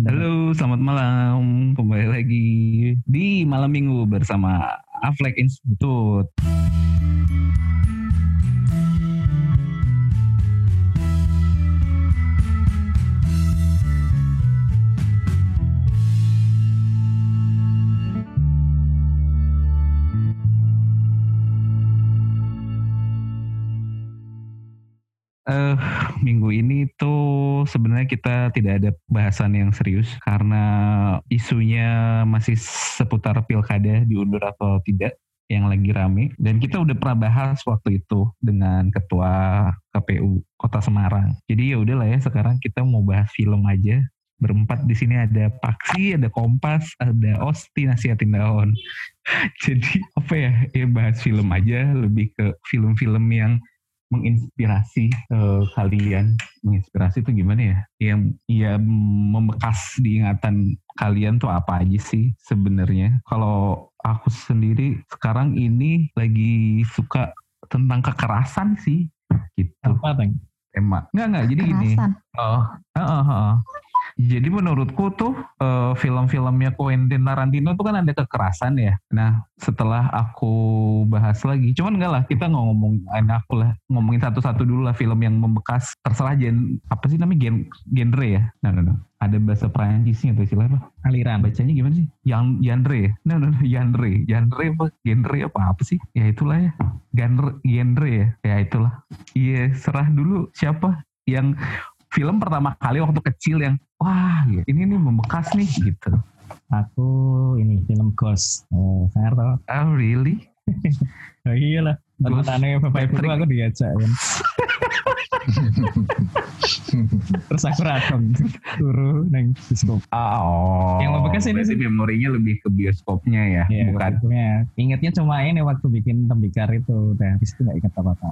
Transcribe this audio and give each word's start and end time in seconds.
Halo, 0.00 0.56
selamat 0.56 0.80
malam. 0.80 1.76
Kembali 1.76 2.08
lagi 2.08 2.48
di 3.04 3.44
malam 3.44 3.68
minggu 3.68 4.08
bersama 4.08 4.80
Aflek 5.04 5.36
Institute. 5.36 6.32
Eh, 25.52 25.76
minggu 26.22 26.54
ini 26.54 26.86
tuh 26.96 27.66
sebenarnya 27.66 28.06
kita 28.06 28.54
tidak 28.54 28.72
ada 28.80 28.90
bahasan 29.10 29.58
yang 29.58 29.70
serius 29.74 30.08
karena 30.22 30.64
isunya 31.28 32.22
masih 32.24 32.54
seputar 32.96 33.42
pilkada 33.44 34.06
diundur 34.06 34.40
atau 34.40 34.78
tidak 34.86 35.18
yang 35.50 35.68
lagi 35.68 35.92
rame 35.92 36.32
dan 36.40 36.56
kita 36.56 36.80
udah 36.80 36.96
pernah 36.96 37.28
bahas 37.28 37.60
waktu 37.68 38.00
itu 38.00 38.30
dengan 38.40 38.88
ketua 38.88 39.68
KPU 39.92 40.40
Kota 40.56 40.80
Semarang. 40.80 41.36
Jadi 41.44 41.76
ya 41.76 41.82
udahlah 41.82 42.08
ya 42.08 42.18
sekarang 42.24 42.56
kita 42.62 42.80
mau 42.80 43.04
bahas 43.04 43.28
film 43.36 43.68
aja. 43.68 44.00
Berempat 44.42 44.82
di 44.90 44.94
sini 44.98 45.14
ada 45.14 45.54
Paksi, 45.62 46.18
ada 46.18 46.26
Kompas, 46.26 46.98
ada 46.98 47.38
Osti 47.46 47.86
nasihatin 47.86 48.34
daun. 48.34 48.74
Jadi 49.62 50.02
apa 50.18 50.34
ya? 50.34 50.52
Ya 50.74 50.86
bahas 50.88 51.22
film 51.22 51.46
aja 51.54 51.94
lebih 51.94 52.34
ke 52.34 52.50
film-film 52.66 53.22
yang 53.30 53.62
menginspirasi 54.12 55.08
uh, 55.32 55.64
kalian. 55.72 56.36
Menginspirasi 56.60 57.24
itu 57.24 57.32
gimana 57.32 57.62
ya? 57.64 57.78
Yang 58.12 58.20
ya 58.46 58.72
membekas 59.32 59.96
di 60.04 60.20
ingatan 60.20 60.76
kalian 61.00 61.40
tuh 61.40 61.48
apa 61.48 61.80
aja 61.80 61.98
sih 61.98 62.36
sebenarnya? 62.44 63.24
Kalau 63.24 63.88
aku 64.04 64.28
sendiri 64.28 65.00
sekarang 65.08 65.56
ini 65.56 66.12
lagi 66.12 66.84
suka 66.92 67.32
tentang 67.72 68.04
kekerasan 68.04 68.76
sih 68.76 69.08
gitu. 69.56 69.72
Apa 69.80 70.20
tema. 70.76 71.08
Nggak 71.16 71.26
nggak. 71.32 71.44
Jadi 71.48 71.62
gini. 71.72 71.90
Oh 72.36 72.60
uh, 72.96 73.00
uh, 73.00 73.24
uh. 73.24 73.52
Jadi 74.20 74.48
menurutku 74.52 75.12
tuh 75.16 75.32
uh, 75.62 75.92
film-filmnya 75.96 76.76
Quentin 76.76 77.24
Tarantino 77.24 77.72
tuh 77.76 77.84
kan 77.88 78.00
ada 78.00 78.12
kekerasan 78.12 78.76
ya. 78.76 78.94
Nah 79.12 79.44
setelah 79.56 80.10
aku 80.12 80.52
bahas 81.08 81.40
lagi, 81.46 81.72
cuman 81.72 81.96
enggak 81.96 82.12
lah 82.12 82.22
kita 82.26 82.50
nggak 82.50 82.64
ngomong, 82.66 82.94
enak 83.14 83.46
aku 83.46 83.62
lah 83.62 83.70
ngomongin 83.88 84.20
satu-satu 84.20 84.66
dulu 84.66 84.84
lah 84.84 84.94
film 84.96 85.18
yang 85.22 85.38
membekas 85.38 85.94
terserah 86.02 86.34
gen 86.36 86.82
apa 86.90 87.04
sih 87.08 87.16
namanya 87.16 87.48
gen, 87.48 87.56
genre 87.88 88.26
ya. 88.26 88.42
Nah, 88.60 88.70
nah, 88.74 88.84
nah. 88.92 88.98
Ada 89.22 89.38
bahasa 89.38 89.70
Perancisnya 89.70 90.34
tuh 90.34 90.42
istilah 90.42 90.66
apa? 90.66 90.78
Aliran. 91.06 91.46
Bacanya 91.46 91.70
gimana 91.70 91.94
sih? 91.94 92.10
Yang 92.26 92.44
genre 92.58 92.96
ya? 92.98 93.10
Nah, 93.22 93.36
nah, 93.38 93.54
nah, 93.54 93.62
genre. 93.62 94.10
Genre 94.26 94.64
apa? 94.74 94.86
Genre 95.06 95.38
apa 95.46 95.60
apa 95.62 95.82
sih? 95.86 95.98
Ya 96.10 96.26
itulah 96.26 96.58
ya. 96.58 96.70
Genre, 97.14 97.50
genre 97.62 98.08
ya. 98.10 98.26
Ya 98.42 98.54
itulah. 98.58 98.92
Iya, 99.38 99.78
serah 99.78 100.10
dulu 100.10 100.50
siapa 100.58 101.06
yang 101.22 101.54
film 102.12 102.36
pertama 102.36 102.76
kali 102.76 103.00
waktu 103.00 103.20
kecil 103.32 103.56
yang 103.64 103.74
wah 103.96 104.44
ini 104.68 104.84
nih 104.84 105.00
membekas 105.00 105.56
nih 105.56 105.66
gitu. 105.66 106.12
Aku 106.68 107.08
ini 107.56 107.80
film 107.88 108.12
Ghost. 108.12 108.68
Oh, 108.72 109.08
saya 109.16 109.32
tahu. 109.32 109.56
Oh 109.56 109.90
really? 109.96 110.48
oh 111.48 111.56
iyalah. 111.56 111.96
Tanya 112.22 112.78
bapak 112.78 113.00
ibu 113.10 113.14
aku 113.26 113.46
diajak 113.50 113.90
kan. 113.92 114.10
Terus 117.48 117.64
aku 117.66 117.80
ratong 117.82 118.36
turu 118.78 119.26
neng 119.32 119.56
bioskop. 119.56 120.00
Oh. 120.12 121.00
Yang 121.00 121.10
membekas 121.18 121.44
ini 121.48 121.62
sih 121.64 121.76
memorinya 121.76 122.28
lebih 122.36 122.62
ke 122.62 122.68
bioskopnya 122.70 123.42
ya, 123.48 123.64
ya 123.68 123.90
bukan? 123.90 124.20
Bioskopnya. 124.20 124.48
Ingatnya 124.78 125.10
cuma 125.16 125.42
ini 125.42 125.60
waktu 125.64 125.86
bikin 125.88 126.28
tembikar 126.28 126.68
itu, 126.70 127.16
udah 127.16 127.36
habis 127.36 127.50
itu 127.56 127.60
nggak 127.64 127.76
ingat 127.82 127.92
apa-apa. 127.96 128.30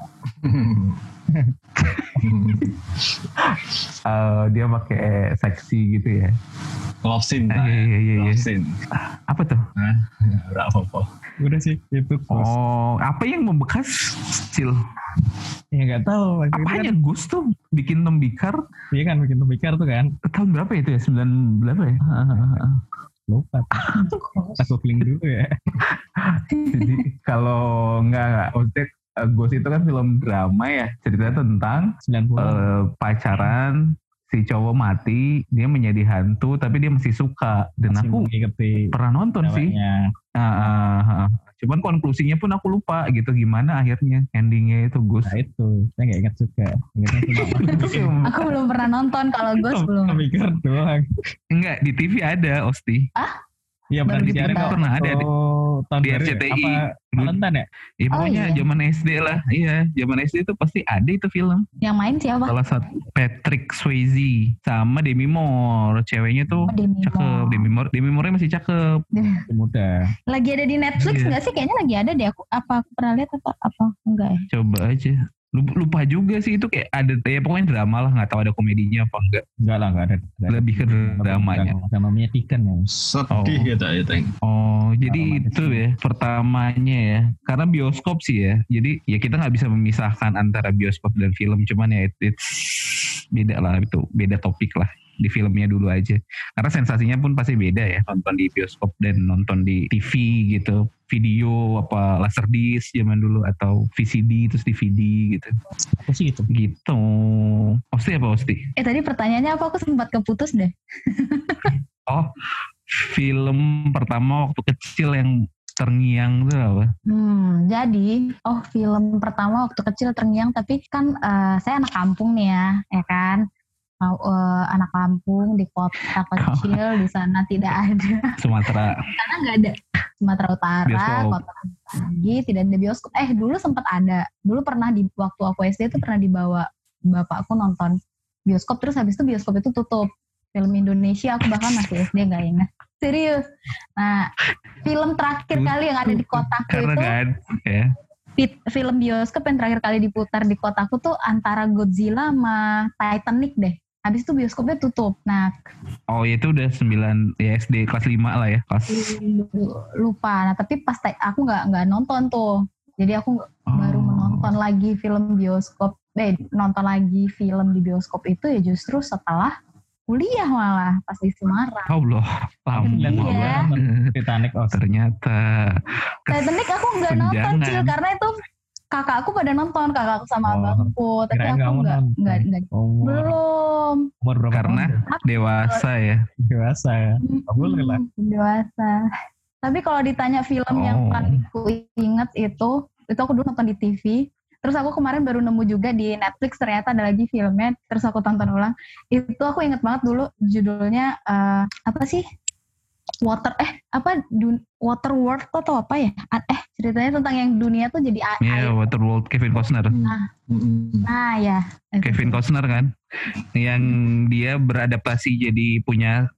uh, 4.06 4.44
dia 4.54 4.66
pakai 4.68 5.34
seksi 5.40 5.80
gitu 5.98 6.08
ya. 6.26 6.30
Love 7.00 7.24
scene. 7.24 7.48
Ah, 7.48 7.64
iya, 7.64 7.82
iya, 7.84 7.98
iya. 7.98 8.16
Love 8.28 8.40
scene. 8.40 8.64
Apa 9.24 9.42
tuh? 9.48 9.60
Nah, 9.76 9.96
udah 10.52 10.64
apa-apa. 10.68 11.00
Udah 11.40 11.58
sih, 11.60 11.80
itu. 11.88 12.14
Oh, 12.28 13.00
apa 13.00 13.24
yang 13.24 13.48
membekas 13.48 13.88
Cil? 14.52 14.76
Ya 15.72 15.82
nggak 15.88 16.04
tahu. 16.04 16.44
Apanya 16.52 16.92
kan, 16.92 16.96
Gus 17.00 17.24
tuh 17.24 17.48
bikin 17.72 18.04
tembikar? 18.04 18.52
Iya 18.92 19.02
kan 19.08 19.16
bikin 19.24 19.40
tembikar 19.40 19.72
tuh 19.80 19.88
kan. 19.88 20.12
Tahun 20.28 20.48
berapa 20.52 20.72
itu 20.76 20.92
ya? 20.92 21.00
Sembilan 21.00 21.30
berapa 21.64 21.82
ya? 21.88 21.98
Lupa. 23.30 23.62
Aku 24.60 24.76
googling 24.76 25.00
dulu 25.00 25.24
ya. 25.24 25.46
Jadi 26.50 27.16
kalau 27.24 28.02
nggak, 28.04 28.52
maksudnya 28.52 28.86
Ghost 29.34 29.52
itu 29.52 29.66
kan 29.66 29.82
film 29.84 30.22
drama 30.22 30.64
ya 30.70 30.86
ceritanya 31.04 31.34
tentang 31.44 31.80
uh, 32.38 32.88
pacaran 32.96 33.98
si 34.30 34.46
cowok 34.46 34.74
mati 34.74 35.42
dia 35.50 35.66
menjadi 35.66 36.06
hantu 36.06 36.54
tapi 36.54 36.78
dia 36.78 36.90
masih 36.90 37.10
suka. 37.10 37.68
Dan 37.74 37.98
masih 37.98 38.08
aku 38.08 38.18
pernah 38.94 39.10
nonton 39.10 39.50
sih. 39.50 39.74
uh, 39.74 40.06
uh, 40.38 41.26
uh. 41.26 41.28
cuman 41.60 41.84
konklusinya 41.84 42.40
pun 42.40 42.54
aku 42.56 42.72
lupa 42.72 43.04
gitu 43.12 43.36
gimana 43.36 43.84
akhirnya 43.84 44.24
endingnya 44.32 44.88
itu 44.88 45.02
Gus. 45.04 45.28
Nah 45.28 45.44
itu. 45.44 45.68
Saya 45.98 46.04
nggak 46.08 46.18
ingat 46.24 46.34
juga. 46.40 46.66
Aku 48.32 48.40
belum 48.48 48.64
pernah 48.70 48.88
nonton 48.88 49.28
kalau 49.34 49.52
Gus 49.60 49.82
belum. 49.84 50.06
mikir 50.16 50.48
doang. 50.64 51.04
Enggak 51.52 51.84
di 51.84 51.92
TV 51.92 52.24
ada 52.24 52.64
Osti. 52.64 53.12
Ah 53.12 53.49
Iya 53.90 54.02
pernah 54.06 54.22
disiarin 54.22 54.54
kok. 54.54 54.70
Pernah 54.70 54.90
ada 54.94 55.10
di, 55.10 55.24
tahun 55.90 56.02
di 56.06 56.10
RCTI. 56.14 56.62
Apa 56.62 56.94
Valentine 57.10 57.56
ya? 57.58 57.66
Iya 57.98 58.06
oh, 58.06 58.12
pokoknya 58.14 58.44
iya. 58.46 58.54
zaman 58.54 58.78
SD 58.86 59.08
lah. 59.18 59.38
Iya, 59.50 59.76
zaman 59.98 60.16
SD 60.22 60.36
itu 60.46 60.52
pasti 60.54 60.80
ada 60.86 61.10
itu 61.10 61.26
film. 61.26 61.66
Yang 61.82 61.96
main 61.98 62.14
siapa? 62.22 62.44
Salah 62.46 62.66
satu 62.66 62.94
Patrick 63.18 63.74
Swayze 63.74 64.54
sama 64.62 65.02
Demi 65.02 65.26
Moore. 65.26 66.06
Ceweknya 66.06 66.46
tuh 66.46 66.70
oh, 66.70 66.74
Demi 66.78 67.02
cakep. 67.02 67.44
Demi 67.50 67.68
Moore. 67.68 67.90
Demi 67.90 68.10
Moore 68.14 68.30
masih 68.30 68.46
cakep. 68.46 69.02
Muda. 69.58 70.06
Lagi 70.30 70.48
ada 70.54 70.64
di 70.70 70.76
Netflix 70.78 71.18
iya. 71.18 71.28
nggak 71.34 71.42
sih? 71.42 71.52
Kayaknya 71.52 71.76
lagi 71.82 71.94
ada 71.98 72.10
deh. 72.14 72.26
Aku 72.30 72.42
apa 72.46 72.72
aku 72.86 72.90
pernah 72.94 73.12
lihat 73.18 73.30
apa 73.34 73.50
apa 73.58 73.84
enggak 74.06 74.30
ya? 74.30 74.40
Coba 74.54 74.78
aja 74.94 75.14
lupa 75.50 76.06
juga 76.06 76.38
sih 76.38 76.54
itu 76.54 76.70
kayak 76.70 76.88
ada 76.94 77.18
ya 77.26 77.42
pokoknya 77.42 77.66
drama 77.74 78.06
lah 78.06 78.10
nggak 78.14 78.28
tahu 78.30 78.40
ada 78.46 78.52
komedinya 78.54 79.02
apa 79.02 79.16
enggak. 79.18 79.44
Enggak 79.58 79.76
lah 79.76 79.88
enggak 79.90 80.04
ada, 80.06 80.16
enggak 80.16 80.50
lebih 80.54 80.74
ke 80.78 80.84
dramanya. 81.18 81.72
drama 81.90 82.08
menyedihkan 82.14 82.60
ya. 82.62 82.74
Sedih 82.86 83.58
oh. 83.58 83.66
gitu 83.66 83.84
ya 83.84 84.02
teng. 84.06 84.24
Oh 84.40 84.94
jadi 84.94 85.22
itu 85.42 85.64
ya 85.70 85.88
pertamanya 85.98 86.98
ya. 86.98 87.20
Karena 87.46 87.64
bioskop 87.66 88.22
sih 88.22 88.46
ya. 88.46 88.54
Jadi 88.70 89.02
ya 89.10 89.18
kita 89.18 89.38
nggak 89.38 89.54
bisa 89.54 89.66
memisahkan 89.66 90.38
antara 90.38 90.70
bioskop 90.70 91.10
dan 91.18 91.34
film. 91.34 91.66
Cuman 91.66 91.90
ya 91.90 92.06
it's 92.22 93.26
beda 93.30 93.62
lah 93.62 93.78
itu 93.78 94.02
beda 94.10 94.42
topik 94.42 94.74
lah 94.74 94.90
di 95.20 95.28
filmnya 95.28 95.68
dulu 95.68 95.92
aja. 95.92 96.16
Karena 96.56 96.70
sensasinya 96.72 97.16
pun 97.20 97.36
pasti 97.36 97.54
beda 97.54 97.84
ya 97.84 98.00
nonton 98.08 98.40
di 98.40 98.48
bioskop 98.48 98.96
dan 98.98 99.28
nonton 99.28 99.62
di 99.62 99.84
TV 99.92 100.10
gitu. 100.56 100.88
Video 101.10 101.82
apa 101.82 102.22
laserdisc 102.22 102.94
zaman 102.94 103.18
dulu 103.18 103.42
atau 103.42 103.84
VCD 103.98 104.48
terus 104.48 104.64
DVD 104.64 105.00
gitu. 105.36 105.50
Apa 106.00 106.10
sih 106.16 106.32
gitu? 106.32 106.42
Gitu. 106.48 107.00
Osti 107.92 108.16
apa 108.16 108.26
Osti? 108.32 108.54
Eh 108.78 108.84
tadi 108.86 109.04
pertanyaannya 109.04 109.58
apa? 109.58 109.68
Aku 109.68 109.78
sempat 109.82 110.08
keputus 110.08 110.56
deh. 110.56 110.70
oh, 112.10 112.30
film 113.12 113.90
pertama 113.90 114.48
waktu 114.48 114.60
kecil 114.70 115.18
yang 115.18 115.50
terngiang 115.74 116.44
tuh 116.44 116.58
apa? 116.60 116.84
Hmm, 117.08 117.64
jadi 117.64 118.36
oh 118.44 118.60
film 118.68 119.16
pertama 119.16 119.64
waktu 119.64 119.80
kecil 119.80 120.12
terngiang 120.12 120.52
tapi 120.52 120.84
kan 120.92 121.16
uh, 121.16 121.56
saya 121.62 121.80
anak 121.80 121.92
kampung 121.94 122.36
nih 122.36 122.52
ya, 122.52 122.66
ya 122.92 123.02
kan 123.08 123.38
uh, 124.00 124.64
anak 124.72 124.90
kampung 124.96 125.60
di 125.60 125.68
kota 125.76 126.24
kecil 126.32 127.04
di 127.04 127.08
sana 127.08 127.44
tidak 127.46 127.72
ada. 127.72 128.16
Sumatera. 128.40 128.96
di 129.04 129.14
sana 129.14 129.34
nggak 129.44 129.56
ada. 129.60 129.72
Sumatera 130.20 130.48
Utara, 130.52 130.84
bioskop. 130.88 131.30
kota 131.32 131.52
lagi 132.00 132.34
tidak 132.44 132.60
ada 132.68 132.78
bioskop. 132.80 133.10
Eh 133.16 133.28
dulu 133.36 133.56
sempat 133.60 133.84
ada. 133.88 134.20
Dulu 134.40 134.60
pernah 134.64 134.88
di 134.92 135.04
waktu 135.16 135.42
aku 135.44 135.60
SD 135.68 135.92
itu 135.92 135.98
pernah 136.00 136.18
dibawa 136.20 136.62
bapakku 137.00 137.56
nonton 137.56 137.96
bioskop 138.44 138.80
terus 138.80 138.96
habis 138.96 139.16
itu 139.16 139.24
bioskop 139.24 139.60
itu 139.60 139.72
tutup. 139.72 140.08
Film 140.50 140.74
Indonesia 140.74 141.38
aku 141.38 141.46
bahkan 141.46 141.72
masih 141.76 142.08
SD 142.08 142.26
nggak 142.26 142.44
ingat. 142.44 142.68
Serius. 143.00 143.46
Nah, 143.96 144.28
film 144.84 145.16
terakhir 145.16 145.56
kali 145.62 145.84
yang 145.88 145.98
ada 146.00 146.12
di 146.12 146.24
kotaku 146.26 146.68
Karena 146.68 147.24
itu 147.24 147.54
ya 147.64 147.86
film 148.70 148.96
bioskop 149.02 149.42
yang 149.44 149.58
terakhir 149.58 149.80
kali 149.82 149.98
diputar 150.00 150.42
di 150.46 150.56
kotaku 150.56 150.96
tuh 151.02 151.16
antara 151.26 151.66
Godzilla 151.68 152.30
sama 152.30 152.88
Titanic 152.96 153.52
deh. 153.58 153.74
Habis 154.00 154.24
itu 154.24 154.32
bioskopnya 154.32 154.80
tutup. 154.80 155.20
Nah, 155.28 155.52
oh 156.08 156.24
itu 156.24 156.56
udah 156.56 156.72
9 156.72 157.36
ya 157.36 157.52
SD 157.60 157.84
kelas 157.84 158.08
5 158.08 158.16
lah 158.16 158.48
ya, 158.48 158.60
kelas 158.64 158.86
lupa. 159.92 160.48
Nah, 160.48 160.54
tapi 160.56 160.80
pas 160.80 160.96
aku 161.04 161.44
nggak 161.44 161.62
nggak 161.68 161.84
nonton 161.84 162.32
tuh. 162.32 162.64
Jadi 162.96 163.12
aku 163.16 163.40
oh. 163.44 163.76
baru 163.76 164.00
menonton 164.00 164.54
lagi 164.56 164.96
film 164.96 165.36
bioskop 165.36 166.00
eh 166.18 166.34
nonton 166.50 166.84
lagi 166.84 167.30
film 167.30 167.70
di 167.70 167.80
bioskop 167.80 168.26
itu 168.26 168.50
ya 168.50 168.58
justru 168.60 168.98
setelah 168.98 169.56
kuliah 170.10 170.48
malah 170.50 170.98
pas 171.06 171.14
di 171.22 171.30
Semarang. 171.38 171.86
Allah, 171.86 172.26
lama 172.66 172.90
Dan 172.98 173.14
Iya. 173.14 173.56
Titanic 174.10 174.52
oh 174.58 174.66
Ternyata 174.66 175.70
Titanic 176.26 176.66
aku 176.66 176.86
nggak 176.98 177.14
nonton. 177.14 177.54
Cil 177.62 177.82
karena 177.86 178.08
itu 178.18 178.28
kakakku 178.90 179.30
pada 179.30 179.54
nonton 179.54 179.94
kakakku 179.94 180.26
sama 180.26 180.48
Oh. 180.50 180.56
abangku 180.58 181.10
tapi 181.24 181.46
aku 181.46 181.56
kamu 181.56 181.78
nggak 181.80 181.98
nonton. 182.02 182.18
nggak 182.18 182.36
nggak 182.42 182.62
umur 182.74 183.06
belum 183.06 183.96
umur 184.18 184.36
berapa 184.36 184.54
Karena 184.58 184.84
tahun? 184.90 185.20
dewasa 185.24 185.90
ya. 185.96 186.16
dewasa 186.36 186.90
ya. 186.92 187.14
Oh, 187.46 187.54
boleh 187.54 187.82
lah. 187.86 188.00
Dewasa 188.14 188.90
tapi 189.60 189.78
kalau 189.80 190.00
ditanya 190.00 190.40
film 190.42 190.76
yang 190.80 191.06
Oh. 191.06 191.10
paling 191.12 191.46
ku 191.48 191.68
inget 191.94 192.30
itu 192.34 192.70
itu 193.06 193.20
aku 193.20 193.32
dulu 193.32 193.46
nonton 193.46 193.70
di 193.70 193.76
TV 193.76 194.26
terus 194.60 194.76
aku 194.76 194.92
kemarin 194.92 195.24
baru 195.24 195.40
nemu 195.40 195.62
juga 195.64 195.88
di 195.88 196.12
Netflix 196.12 196.60
ternyata 196.60 196.92
ada 196.92 197.08
lagi 197.08 197.24
filmnya 197.26 197.72
terus 197.88 198.04
aku 198.04 198.20
tonton 198.20 198.44
ulang 198.50 198.76
itu 199.08 199.40
aku 199.40 199.64
inget 199.64 199.80
banget 199.80 200.04
dulu 200.04 200.28
judulnya 200.36 201.16
eh, 201.16 201.64
apa 201.64 202.02
sih 202.04 202.20
water 203.18 203.52
eh 203.58 203.82
apa 203.90 204.22
dun, 204.30 204.62
water 204.78 205.12
world 205.12 205.42
atau 205.50 205.82
apa 205.82 205.94
ya 205.98 206.10
A- 206.30 206.46
eh 206.46 206.60
ceritanya 206.78 207.18
tentang 207.20 207.34
yang 207.34 207.50
dunia 207.58 207.86
tuh 207.90 208.00
jadi 208.00 208.22
Iya, 208.40 208.70
air 208.70 208.70
Waterworld 208.72 209.26
Kevin 209.28 209.52
Costner. 209.52 209.84
Mm-mm. 209.90 211.04
nah 211.04 211.36
ya 211.38 211.58
Kevin 211.98 212.30
Costner 212.30 212.64
kan, 212.64 212.84
yang 213.52 213.82
dia 214.30 214.56
beradaptasi 214.56 215.36
jadi 215.36 215.82
punya 215.82 216.30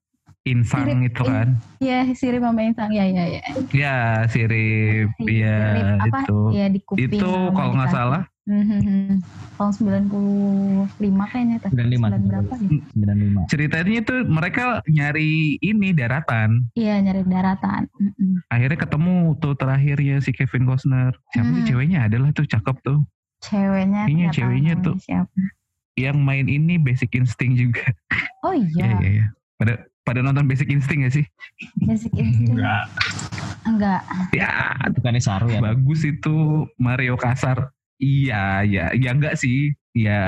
insang 0.43 0.87
Sirip, 0.91 1.07
itu 1.07 1.23
kan. 1.23 1.49
Iya, 1.79 1.99
sirip 2.13 2.43
sama 2.43 2.61
insang. 2.61 2.91
Ya, 2.91 3.05
ya, 3.07 3.25
ya. 3.31 3.43
Ya, 3.71 3.97
sirip, 4.27 5.07
Si 5.15 5.39
ya 5.39 5.57
sirip 5.71 6.03
apa? 6.03 6.19
itu. 6.21 6.39
Ya, 6.51 6.67
di 6.67 6.81
kuping. 6.83 7.07
Itu 7.07 7.31
kalau 7.53 7.73
nggak 7.73 7.91
salah, 7.91 8.23
Mhm. 8.43 9.23
Tahun 9.55 9.71
95 9.71 10.91
kayaknya. 11.31 11.57
tuh. 11.63 11.71
95. 11.71 12.11
9 12.11 12.27
berapa 12.27 12.55
nih? 12.59 12.81
95. 12.91 13.41
ceritanya 13.47 14.01
tuh 14.03 14.19
mereka 14.27 14.65
nyari 14.85 15.31
ini 15.59 15.95
daratan. 15.95 16.67
Iya, 16.75 16.99
nyari 17.01 17.23
daratan. 17.23 17.87
Mhm. 17.95 18.43
Akhirnya 18.51 18.79
ketemu 18.79 19.15
tuh 19.39 19.55
terakhirnya 19.55 20.19
si 20.19 20.35
Kevin 20.35 20.67
Costner. 20.67 21.15
Siapa 21.31 21.49
sih 21.49 21.63
Hmm. 21.63 21.69
ceweknya 21.71 21.99
adalah 22.11 22.35
tuh 22.35 22.43
cakep 22.43 22.77
tuh. 22.83 22.99
Ceweknya. 23.41 24.11
Iya, 24.11 24.27
ceweknya 24.31 24.75
tuh. 24.81 24.99
Siapa. 24.99 25.39
Yang 25.95 26.19
main 26.19 26.47
ini 26.49 26.83
Basic 26.83 27.15
Instinct 27.15 27.55
juga. 27.55 27.95
Oh 28.43 28.51
Iya, 28.51 28.67
iya, 28.75 28.87
iya, 28.99 29.11
iya. 29.23 29.27
Pada 29.55 29.87
pada 30.03 30.21
nonton 30.23 30.47
Basic 30.51 30.69
Instinct 30.71 31.03
gak 31.07 31.15
sih? 31.15 31.27
Basic 31.87 32.13
Instinct. 32.19 32.59
Enggak. 32.59 32.85
Enggak. 33.63 34.03
Ya, 34.35 34.75
Bukannya 34.91 35.23
Saru 35.23 35.49
ya? 35.51 35.63
bagus 35.63 36.03
itu 36.03 36.67
Mario 36.79 37.15
Kasar. 37.15 37.71
Iya, 38.03 38.67
ya, 38.67 38.91
ya 38.93 39.11
enggak 39.15 39.39
sih. 39.39 39.71
Ya 39.93 40.21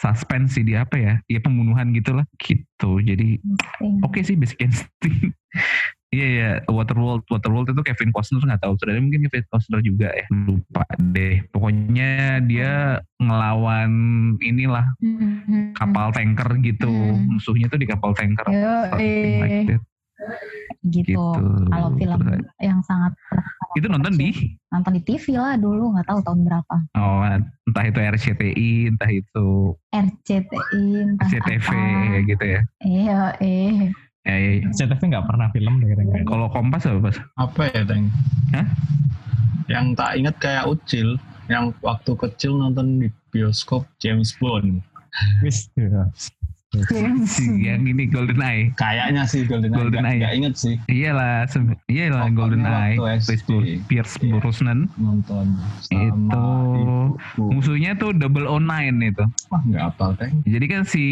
suspense 0.00 0.54
sih 0.54 0.62
dia 0.62 0.86
apa 0.86 0.96
ya? 0.96 1.14
Ya 1.26 1.42
pembunuhan 1.42 1.90
gitulah. 1.92 2.24
Gitu. 2.40 2.90
Jadi 3.04 3.42
oke 4.00 4.22
sih 4.24 4.38
Basic 4.38 4.58
Instinct. 4.64 5.36
Iya 6.10 6.26
ya, 6.26 6.50
Waterworld, 6.66 7.22
Waterworld 7.30 7.70
itu 7.70 7.86
Kevin 7.86 8.10
Costner 8.10 8.42
nggak 8.42 8.66
tahu, 8.66 8.74
saudara 8.82 8.98
mungkin 8.98 9.30
Kevin 9.30 9.46
Costner 9.46 9.78
juga 9.78 10.10
ya, 10.10 10.26
lupa 10.42 10.82
deh. 11.14 11.38
Pokoknya 11.54 12.42
dia 12.42 12.98
ngelawan 13.22 13.90
inilah 14.42 14.90
Mhm. 14.98 15.78
kapal 15.78 16.10
tanker 16.10 16.58
gitu, 16.66 16.90
Hmm. 16.90 17.30
musuhnya 17.30 17.70
tuh 17.70 17.78
di 17.78 17.86
kapal 17.86 18.10
tanker. 18.18 18.42
Yo, 18.50 18.90
like 18.90 18.98
eh, 18.98 19.22
that, 19.70 19.82
gitu. 20.82 21.14
gitu. 21.14 21.42
Kalau 21.70 21.94
film 21.94 22.18
Terus, 22.26 22.42
yang 22.58 22.82
sangat 22.82 23.14
itu 23.78 23.86
nonton 23.86 24.10
di, 24.18 24.58
nonton 24.66 24.92
di 24.98 25.02
TV 25.06 25.38
lah 25.38 25.54
dulu, 25.54 25.94
nggak 25.94 26.10
tahu 26.10 26.18
tahun 26.26 26.40
berapa. 26.42 26.76
oh 26.98 27.22
entah 27.70 27.84
itu 27.86 27.98
RCTI, 28.02 28.70
entah 28.90 29.10
itu 29.14 29.78
RCTI, 29.94 30.84
entah 31.06 31.28
CTV 31.30 31.68
apa. 31.70 32.26
gitu 32.26 32.44
ya. 32.50 32.60
Iya, 32.82 33.20
eh. 33.38 33.94
Ya, 34.20 34.36
ya, 34.36 34.50
ya. 34.60 34.68
CTV 34.76 35.00
nggak 35.16 35.26
pernah 35.26 35.48
film 35.50 35.80
deh 35.80 35.88
kira-kira. 35.90 36.24
Kalau 36.28 36.46
Kompas 36.52 36.84
apa 36.84 36.98
pas? 37.08 37.16
Apa 37.40 37.62
ya, 37.72 37.82
Teng? 37.88 38.12
Hah? 38.52 38.66
Yang 39.66 39.86
tak 39.96 40.10
ingat 40.18 40.34
kayak 40.38 40.64
Ucil, 40.68 41.08
yang 41.48 41.72
waktu 41.80 42.12
kecil 42.14 42.58
nonton 42.58 43.00
di 43.00 43.08
bioskop 43.32 43.88
James 43.96 44.36
Bond. 44.36 44.84
Wis. 45.40 45.72
ya. 45.74 46.04
Si 47.26 47.66
yang 47.66 47.82
ini 47.82 48.06
Golden 48.06 48.38
Eye. 48.38 48.70
Kayaknya 48.78 49.26
sih 49.26 49.42
Golden, 49.42 49.74
Golden 49.74 50.06
Eye, 50.06 50.06
Eye. 50.06 50.14
ya? 50.14 50.18
Nggak 50.22 50.34
inget 50.38 50.54
sih 50.54 50.74
Iyalah, 50.86 51.34
iyalah 51.90 52.22
Pokoknya 52.30 52.38
Golden 52.38 52.62
Eye. 52.62 52.94
Pierce, 52.94 53.26
Pierce 53.90 54.14
Iya. 54.22 54.38
Brosnan. 54.38 54.78
nonton 54.94 55.46
sama 55.82 55.98
Itu 55.98 56.14
ibuku. 56.78 57.42
musuhnya 57.50 57.98
tuh 57.98 58.14
double 58.14 58.46
O 58.46 58.62
nine 58.62 59.02
itu. 59.02 59.24
Wah 59.50 59.58
nggak 59.66 59.98
Teng. 60.22 60.46
Jadi 60.46 60.66
kan 60.70 60.82
si 60.86 61.04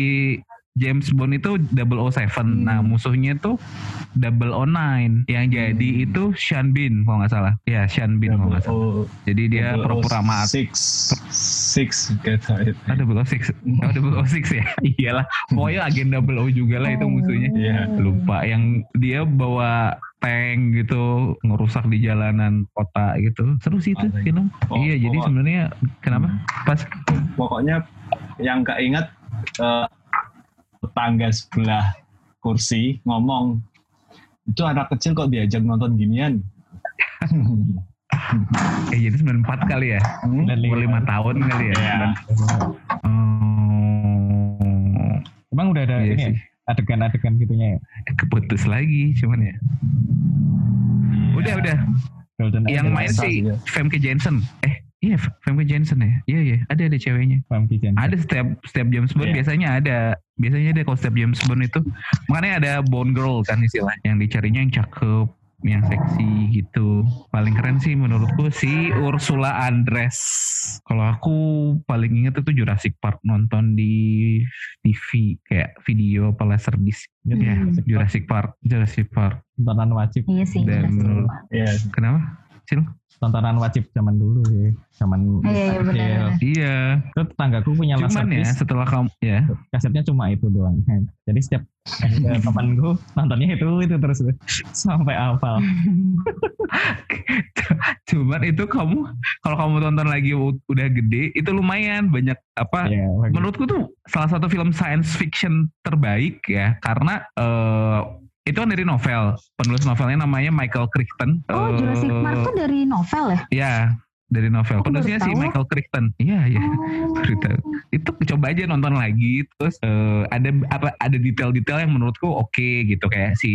James 0.78 1.10
Bond 1.10 1.34
itu 1.34 1.58
007. 1.68 2.30
Hmm. 2.38 2.64
Nah, 2.64 2.78
musuhnya 2.80 3.34
tuh 3.36 3.58
009. 4.14 5.26
Yang 5.26 5.44
jadi 5.50 5.88
Hmm. 5.90 6.04
itu 6.04 6.22
Sean 6.34 6.70
Bean 6.70 7.02
kalau 7.02 7.20
nggak 7.20 7.32
salah. 7.32 7.52
Ya, 7.64 7.84
Sean 7.84 8.16
Bean 8.16 8.34
kalau 8.34 8.50
nggak 8.50 8.64
salah. 8.64 9.04
Jadi 9.24 9.42
dia 9.48 9.74
pura-pura 9.76 10.18
maat. 10.20 10.46
Six, 10.46 10.70
six 11.30 11.88
gitu. 12.16 12.50
itu. 12.56 12.72
Oh, 12.88 12.94
006. 12.94 13.50
Oh, 13.78 14.24
006 14.24 14.50
ya. 14.50 14.64
Iyalah. 14.96 15.24
Pokoknya 15.50 15.80
agen 15.84 16.08
00 16.10 16.24
juga 16.50 16.76
lah 16.78 16.90
itu 16.90 17.04
musuhnya. 17.04 17.50
Iya. 17.52 17.78
Lupa 17.98 18.42
yang 18.42 18.62
dia 18.94 19.22
bawa 19.22 19.94
tank 20.18 20.74
gitu 20.74 21.34
ngerusak 21.40 21.86
di 21.86 22.02
jalanan 22.02 22.66
kota 22.72 23.14
gitu. 23.18 23.54
Seru 23.58 23.78
sih 23.78 23.94
itu 23.94 24.06
film. 24.20 24.50
Oh, 24.66 24.74
iya, 24.76 24.98
jadi 24.98 25.14
pokok- 25.14 25.26
sebenarnya 25.26 25.62
kenapa? 26.00 26.26
Pas 26.64 26.80
Pokoknya 27.34 27.86
yang 28.38 28.66
keinget 28.66 29.06
eh, 29.62 29.86
tetangga 30.98 31.30
sebelah 31.30 31.94
kursi 32.42 32.98
ngomong 33.06 33.62
itu 34.50 34.66
anak 34.66 34.90
kecil 34.90 35.14
kok 35.14 35.30
diajak 35.30 35.62
nonton 35.62 35.94
ginian. 35.94 36.42
eh 38.90 38.98
jadi 38.98 39.14
94 39.14 39.70
kali 39.70 39.94
ya. 39.94 40.02
Hmm? 40.26 40.42
Dan 40.50 40.58
Umur 40.66 40.82
5 40.82 40.98
tahun 41.06 41.36
kali 41.38 41.70
ya. 41.70 41.78
Iya. 41.78 42.18
Oh, 43.06 45.14
Emang 45.54 45.70
udah 45.70 45.86
ada 45.86 46.02
iya 46.02 46.18
ini 46.18 46.34
ya? 46.34 46.42
Adegan-adegan 46.66 47.38
gitunya 47.38 47.78
ya? 47.78 47.80
Keputus 48.18 48.66
lagi 48.66 49.14
cuman 49.22 49.54
ya. 49.54 49.56
Udah 51.38 51.62
udah. 51.62 51.78
Golden 52.42 52.66
Yang 52.66 52.90
main 52.90 53.14
ya. 53.14 53.54
Femke 53.70 54.02
Jensen. 54.02 54.42
Eh 54.66 54.77
iya 54.98 55.16
Femke 55.42 55.62
Jensen 55.62 55.98
ya. 56.00 56.14
Iya 56.26 56.40
iya 56.42 56.58
ada 56.66 56.82
ada 56.84 56.98
ceweknya. 56.98 57.38
Famke 57.46 57.78
Jensen. 57.78 57.94
Ada 57.96 58.16
setiap 58.18 58.46
setiap 58.66 58.88
James 58.88 59.12
Bond 59.14 59.30
Iya. 59.30 59.36
biasanya 59.38 59.68
ada. 59.78 59.98
Biasanya 60.34 60.68
ada 60.74 60.82
kalau 60.82 60.98
setiap 60.98 61.14
James 61.14 61.40
Bond 61.44 61.62
itu. 61.62 61.80
Makanya 62.26 62.52
ada 62.58 62.72
Bond 62.82 63.14
Girl 63.14 63.42
kan 63.42 63.58
istilah. 63.60 63.94
Yang 64.02 64.16
dicarinya 64.26 64.60
yang 64.60 64.72
cakep, 64.72 65.26
yang 65.62 65.82
seksi 65.82 66.30
gitu. 66.52 67.02
Paling 67.30 67.54
keren 67.54 67.78
sih 67.78 67.94
menurutku 67.94 68.46
si 68.48 68.90
Ursula 68.92 69.66
Andress. 69.66 70.18
Kalau 70.82 71.02
aku 71.04 71.36
paling 71.84 72.14
inget 72.14 72.38
itu 72.38 72.62
Jurassic 72.62 72.94
Park 72.98 73.18
nonton 73.22 73.74
di 73.74 74.38
TV 74.80 75.38
kayak 75.42 75.78
video 75.82 76.30
apa. 76.30 76.54
Jadi 76.54 77.42
Ya, 77.44 77.54
Jurassic 77.82 77.82
Park. 77.82 77.86
Jurassic 77.86 78.24
Park, 78.24 78.48
Jurassic 78.62 79.06
Park. 79.10 79.36
tontonan 79.58 79.90
wajib 79.90 80.22
Iya 80.26 80.44
sih. 80.46 80.62
Dan 80.62 80.86
Jurassic 80.86 80.94
menurut- 80.96 81.26
Park. 81.26 81.42
Iya. 81.50 81.70
Kenapa? 81.90 82.20
Cil? 82.68 82.84
tontonan 83.18 83.58
wajib 83.58 83.82
zaman 83.90 84.14
dulu 84.14 84.46
sih 84.46 84.70
zaman 84.94 85.42
Iya, 85.42 85.50
iya, 85.50 85.50
kecil. 85.50 85.82
benar. 85.82 86.30
Iya. 86.38 86.76
Itu 87.02 87.22
tetanggaku 87.34 87.70
punya 87.74 87.94
Cuman 87.98 88.06
ya 88.06 88.14
laserdisc, 88.14 88.54
setelah 88.62 88.86
kamu 88.86 89.10
ya 89.18 89.40
kasetnya 89.74 90.02
cuma 90.06 90.30
itu 90.30 90.46
doang. 90.46 90.78
Jadi 91.26 91.40
setiap 91.42 91.62
ada 91.98 92.38
temanku 92.38 92.94
nontonnya 93.18 93.58
itu 93.58 93.66
itu 93.82 93.96
terus 93.98 94.18
sampai 94.70 95.18
hafal. 95.18 95.58
Cuman 98.08 98.40
itu 98.46 98.64
kamu 98.70 98.98
kalau 99.42 99.56
kamu 99.56 99.74
tonton 99.82 100.08
lagi 100.08 100.32
udah 100.70 100.86
gede 100.86 101.34
itu 101.34 101.50
lumayan 101.50 102.14
banyak 102.14 102.38
apa 102.54 102.86
Iya, 102.86 103.34
menurutku 103.34 103.66
tuh 103.66 103.90
salah 104.06 104.30
satu 104.30 104.46
film 104.46 104.70
science 104.70 105.18
fiction 105.18 105.66
terbaik 105.82 106.38
ya 106.46 106.78
karena 106.86 107.26
eh, 107.34 108.00
itu 108.48 108.58
kan 108.58 108.72
dari 108.72 108.84
novel. 108.84 109.36
Penulis 109.54 109.84
novelnya 109.84 110.24
namanya 110.24 110.50
Michael 110.50 110.88
Crichton. 110.88 111.44
Oh, 111.52 111.68
Eh, 111.68 111.76
Jurassic 111.76 112.10
Park 112.10 112.38
tuh 112.42 112.54
dari 112.56 112.88
novel 112.88 113.24
ya? 113.36 113.40
ya 113.52 113.72
dari 114.28 114.52
novel. 114.52 114.84
Aku 114.84 114.92
baru 114.92 115.00
penulisnya 115.00 115.18
si. 115.24 115.32
Michael 115.32 115.66
Crichton. 115.68 116.04
Iya 116.20 116.40
iya. 116.48 116.60
Oh. 116.60 117.16
cerita 117.24 117.48
itu 117.92 118.10
coba 118.28 118.52
aja 118.52 118.68
nonton 118.68 118.92
lagi. 118.92 119.44
Terus 119.56 119.80
eh, 119.80 120.22
ada 120.28 120.52
apa 120.68 120.92
ada 121.00 121.16
detail-detail 121.16 121.88
yang 121.88 121.92
menurutku 121.96 122.28
oke 122.28 122.68
gitu. 122.84 123.06
Kayak 123.08 123.40
si 123.40 123.52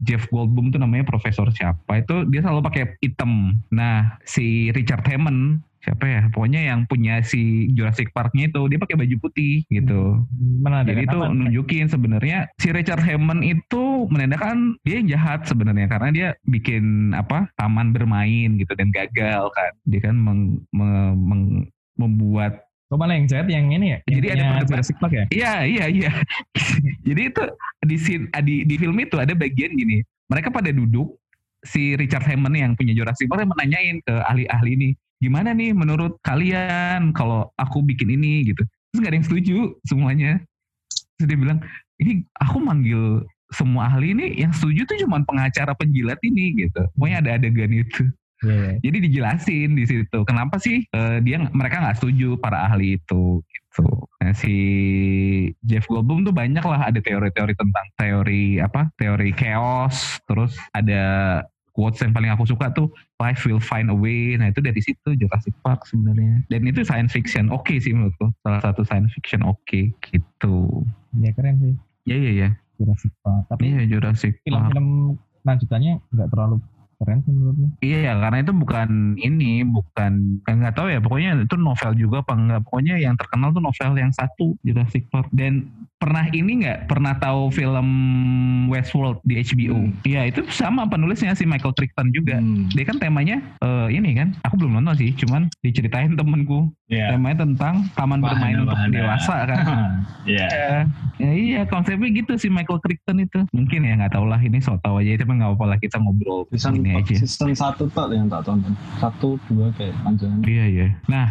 Jeff 0.00 0.24
Goldblum 0.32 0.72
tuh 0.72 0.80
namanya 0.80 1.04
profesor 1.04 1.48
siapa. 1.52 2.00
Itu 2.00 2.24
dia 2.32 2.40
selalu 2.40 2.64
pakai 2.64 2.96
hitam. 3.04 3.60
Nah 3.68 4.16
si 4.24 4.72
Richard 4.72 5.04
Hammond 5.04 5.60
siapa 5.86 6.02
ya 6.02 6.22
pokoknya 6.34 6.66
yang 6.66 6.82
punya 6.84 7.22
si 7.22 7.70
Jurassic 7.70 8.10
Parknya 8.10 8.50
itu 8.50 8.58
dia 8.66 8.74
pakai 8.74 8.98
baju 8.98 9.16
putih 9.22 9.62
gitu 9.70 10.26
Mana 10.58 10.82
ada 10.82 10.90
jadi 10.90 11.06
itu 11.06 11.14
apa? 11.14 11.30
nunjukin 11.30 11.86
sebenarnya 11.86 12.50
si 12.58 12.74
Richard 12.74 12.98
Hammond 12.98 13.46
itu 13.46 14.10
menandakan 14.10 14.74
dia 14.82 14.98
yang 14.98 15.06
jahat 15.06 15.46
sebenarnya 15.46 15.86
karena 15.86 16.08
dia 16.10 16.28
bikin 16.42 17.14
apa 17.14 17.46
taman 17.54 17.94
bermain 17.94 18.58
gitu 18.58 18.74
dan 18.74 18.90
gagal 18.90 19.46
kan. 19.54 19.70
Dia 19.86 20.00
kan 20.02 20.18
meng- 20.18 20.66
me- 20.74 21.14
meng- 21.14 21.66
membuat 21.94 22.66
Kok 22.86 22.98
malah 22.98 23.18
yang 23.18 23.26
chat 23.26 23.46
yang 23.46 23.66
ini 23.66 23.94
ya? 23.94 23.98
Yang 24.06 24.14
Jadi 24.14 24.26
ada 24.26 24.34
perdebatan. 24.38 24.66
Jurassic 24.70 24.96
Park 24.98 25.12
ya? 25.12 25.24
Iya 25.30 25.54
iya 25.64 25.84
iya. 25.86 26.10
Jadi 27.06 27.20
itu 27.26 27.42
di, 27.82 27.96
scene- 27.98 28.30
di 28.42 28.62
di 28.62 28.74
film 28.74 28.94
itu 28.98 29.18
ada 29.18 29.34
bagian 29.34 29.74
gini. 29.74 30.02
Mereka 30.26 30.50
pada 30.50 30.70
duduk 30.70 31.14
si 31.66 31.98
Richard 31.98 32.22
Hammond 32.22 32.54
yang 32.54 32.72
punya 32.78 32.94
Jurassic 32.94 33.26
Park 33.26 33.44
menanyain 33.44 33.98
ke 34.06 34.14
ahli-ahli 34.24 34.70
ini, 34.78 34.88
gimana 35.18 35.50
nih 35.50 35.74
menurut 35.74 36.16
kalian 36.22 37.10
kalau 37.12 37.50
aku 37.58 37.82
bikin 37.82 38.14
ini 38.14 38.46
gitu. 38.46 38.62
Terus 38.94 38.98
gak 39.02 39.10
ada 39.10 39.16
yang 39.18 39.26
setuju 39.26 39.56
semuanya. 39.84 40.32
Terus 41.18 41.26
dia 41.28 41.38
bilang, 41.38 41.58
ini 41.98 42.24
aku 42.38 42.56
manggil 42.62 43.26
semua 43.54 43.86
ahli 43.86 44.10
ini 44.10 44.26
yang 44.42 44.50
setuju 44.50 44.82
tuh 44.90 44.98
cuma 45.06 45.22
pengacara 45.22 45.74
penjilat 45.74 46.18
ini 46.22 46.66
gitu. 46.66 46.82
Pokoknya 46.96 47.18
ada 47.22 47.30
adegan 47.38 47.70
itu. 47.70 48.02
Iya. 48.44 48.52
iya. 48.52 48.72
Jadi 48.84 48.96
dijelasin 49.08 49.70
di 49.72 49.84
situ 49.88 50.18
kenapa 50.28 50.60
sih 50.60 50.84
eh, 50.84 51.18
dia 51.24 51.40
mereka 51.40 51.80
nggak 51.80 51.96
setuju 51.96 52.36
para 52.36 52.68
ahli 52.68 53.00
itu 53.00 53.40
gitu. 53.40 53.86
Nah, 54.20 54.34
si 54.34 54.56
Jeff 55.62 55.86
Goldblum 55.86 56.26
tuh 56.26 56.34
banyak 56.34 56.64
lah 56.64 56.90
ada 56.90 57.00
teori-teori 57.00 57.54
tentang 57.54 57.86
teori 57.96 58.58
apa 58.58 58.90
teori 58.98 59.30
chaos 59.32 60.18
terus 60.26 60.58
ada 60.74 61.04
quotes 61.76 62.00
yang 62.00 62.16
paling 62.16 62.32
aku 62.32 62.48
suka 62.48 62.72
tuh 62.72 62.88
life 63.20 63.44
will 63.44 63.60
find 63.60 63.92
a 63.92 63.96
way 63.96 64.32
nah 64.40 64.48
itu 64.48 64.64
dari 64.64 64.80
situ 64.80 65.12
Jurassic 65.20 65.52
Park 65.60 65.84
sebenarnya 65.84 66.48
dan 66.48 66.64
itu 66.64 66.80
science 66.82 67.12
fiction 67.12 67.52
oke 67.52 67.76
sih 67.76 67.92
menurutku 67.92 68.32
salah 68.40 68.64
satu 68.64 68.82
science 68.88 69.12
fiction 69.12 69.44
oke 69.44 69.92
gitu 70.00 70.82
Iya 71.16 71.30
keren 71.36 71.54
sih 71.60 71.74
ya 72.08 72.16
ya 72.16 72.32
ya 72.32 72.50
Jurassic 72.78 73.12
Park. 73.24 73.44
Tapi 73.50 73.62
iya 73.64 73.82
Jurassic 73.88 74.32
Park 74.40 74.44
film-film 74.44 74.86
lanjutannya 75.46 75.92
nggak 76.12 76.28
terlalu 76.32 76.56
keren 76.96 77.18
sih 77.24 77.32
menurutnya. 77.32 77.68
Iya, 77.84 78.12
karena 78.16 78.38
itu 78.40 78.52
bukan 78.56 78.88
ini, 79.20 79.52
bukan 79.68 80.12
eh, 80.48 80.54
nggak 80.56 80.74
tahu 80.76 80.88
ya. 80.88 81.00
Pokoknya 81.00 81.44
itu 81.44 81.56
novel 81.60 81.92
juga 81.96 82.24
apa 82.24 82.32
enggak. 82.32 82.60
Pokoknya 82.68 82.94
yang 82.96 83.14
terkenal 83.20 83.52
tuh 83.52 83.60
novel 83.64 83.90
yang 84.00 84.12
satu 84.16 84.56
Jurassic 84.64 85.04
Park. 85.12 85.28
Dan 85.32 85.68
pernah 85.96 86.28
ini 86.28 86.60
nggak? 86.60 86.86
Pernah 86.86 87.16
tahu 87.16 87.48
film 87.48 87.88
Westworld 88.68 89.22
di 89.24 89.40
HBO? 89.40 89.76
Hmm. 89.78 89.92
Iya, 90.04 90.28
itu 90.28 90.44
sama 90.52 90.84
penulisnya 90.84 91.32
si 91.32 91.48
Michael 91.48 91.72
Crichton 91.72 92.12
juga. 92.12 92.36
Hmm. 92.36 92.68
Dia 92.72 92.84
kan 92.84 92.96
temanya 93.00 93.40
eh, 93.62 93.88
ini 93.90 94.12
kan. 94.12 94.36
Aku 94.44 94.60
belum 94.60 94.80
nonton 94.80 94.96
sih, 95.00 95.10
cuman 95.16 95.48
diceritain 95.60 96.12
temenku. 96.12 96.68
Iya. 96.86 97.16
Temanya 97.16 97.42
tentang 97.42 97.88
taman 97.96 98.20
bermain 98.20 98.62
untuk 98.62 98.76
Wahana-wahana. 98.76 98.94
dewasa 98.94 99.36
kan. 99.46 99.58
Iya. 100.26 100.46
Ya, 100.50 100.78
ya 101.22 101.32
iya 101.32 101.60
konsepnya 101.70 102.10
gitu 102.10 102.34
si 102.34 102.50
Michael 102.50 102.82
Crichton 102.82 103.22
itu. 103.22 103.46
Mungkin 103.54 103.86
ya 103.86 103.94
nggak 103.94 104.18
tahu 104.18 104.26
lah 104.26 104.42
ini 104.42 104.58
so 104.58 104.74
tau 104.82 104.98
aja 104.98 105.14
tapi 105.14 105.38
nggak 105.38 105.54
apa-apa 105.54 105.66
lah 105.70 105.78
kita 105.78 106.02
ngobrol 106.02 106.42
Season, 106.50 106.82
ini 106.82 106.98
aja. 106.98 107.14
season 107.14 107.54
satu 107.54 107.86
tuh 107.86 108.10
yang 108.10 108.26
tak 108.26 108.42
tonton. 108.42 108.74
Satu, 108.98 109.38
dua 109.46 109.70
kayak 109.78 109.94
panjangan. 110.02 110.42
Iya 110.42 110.64
iya. 110.66 110.86
Nah 111.06 111.26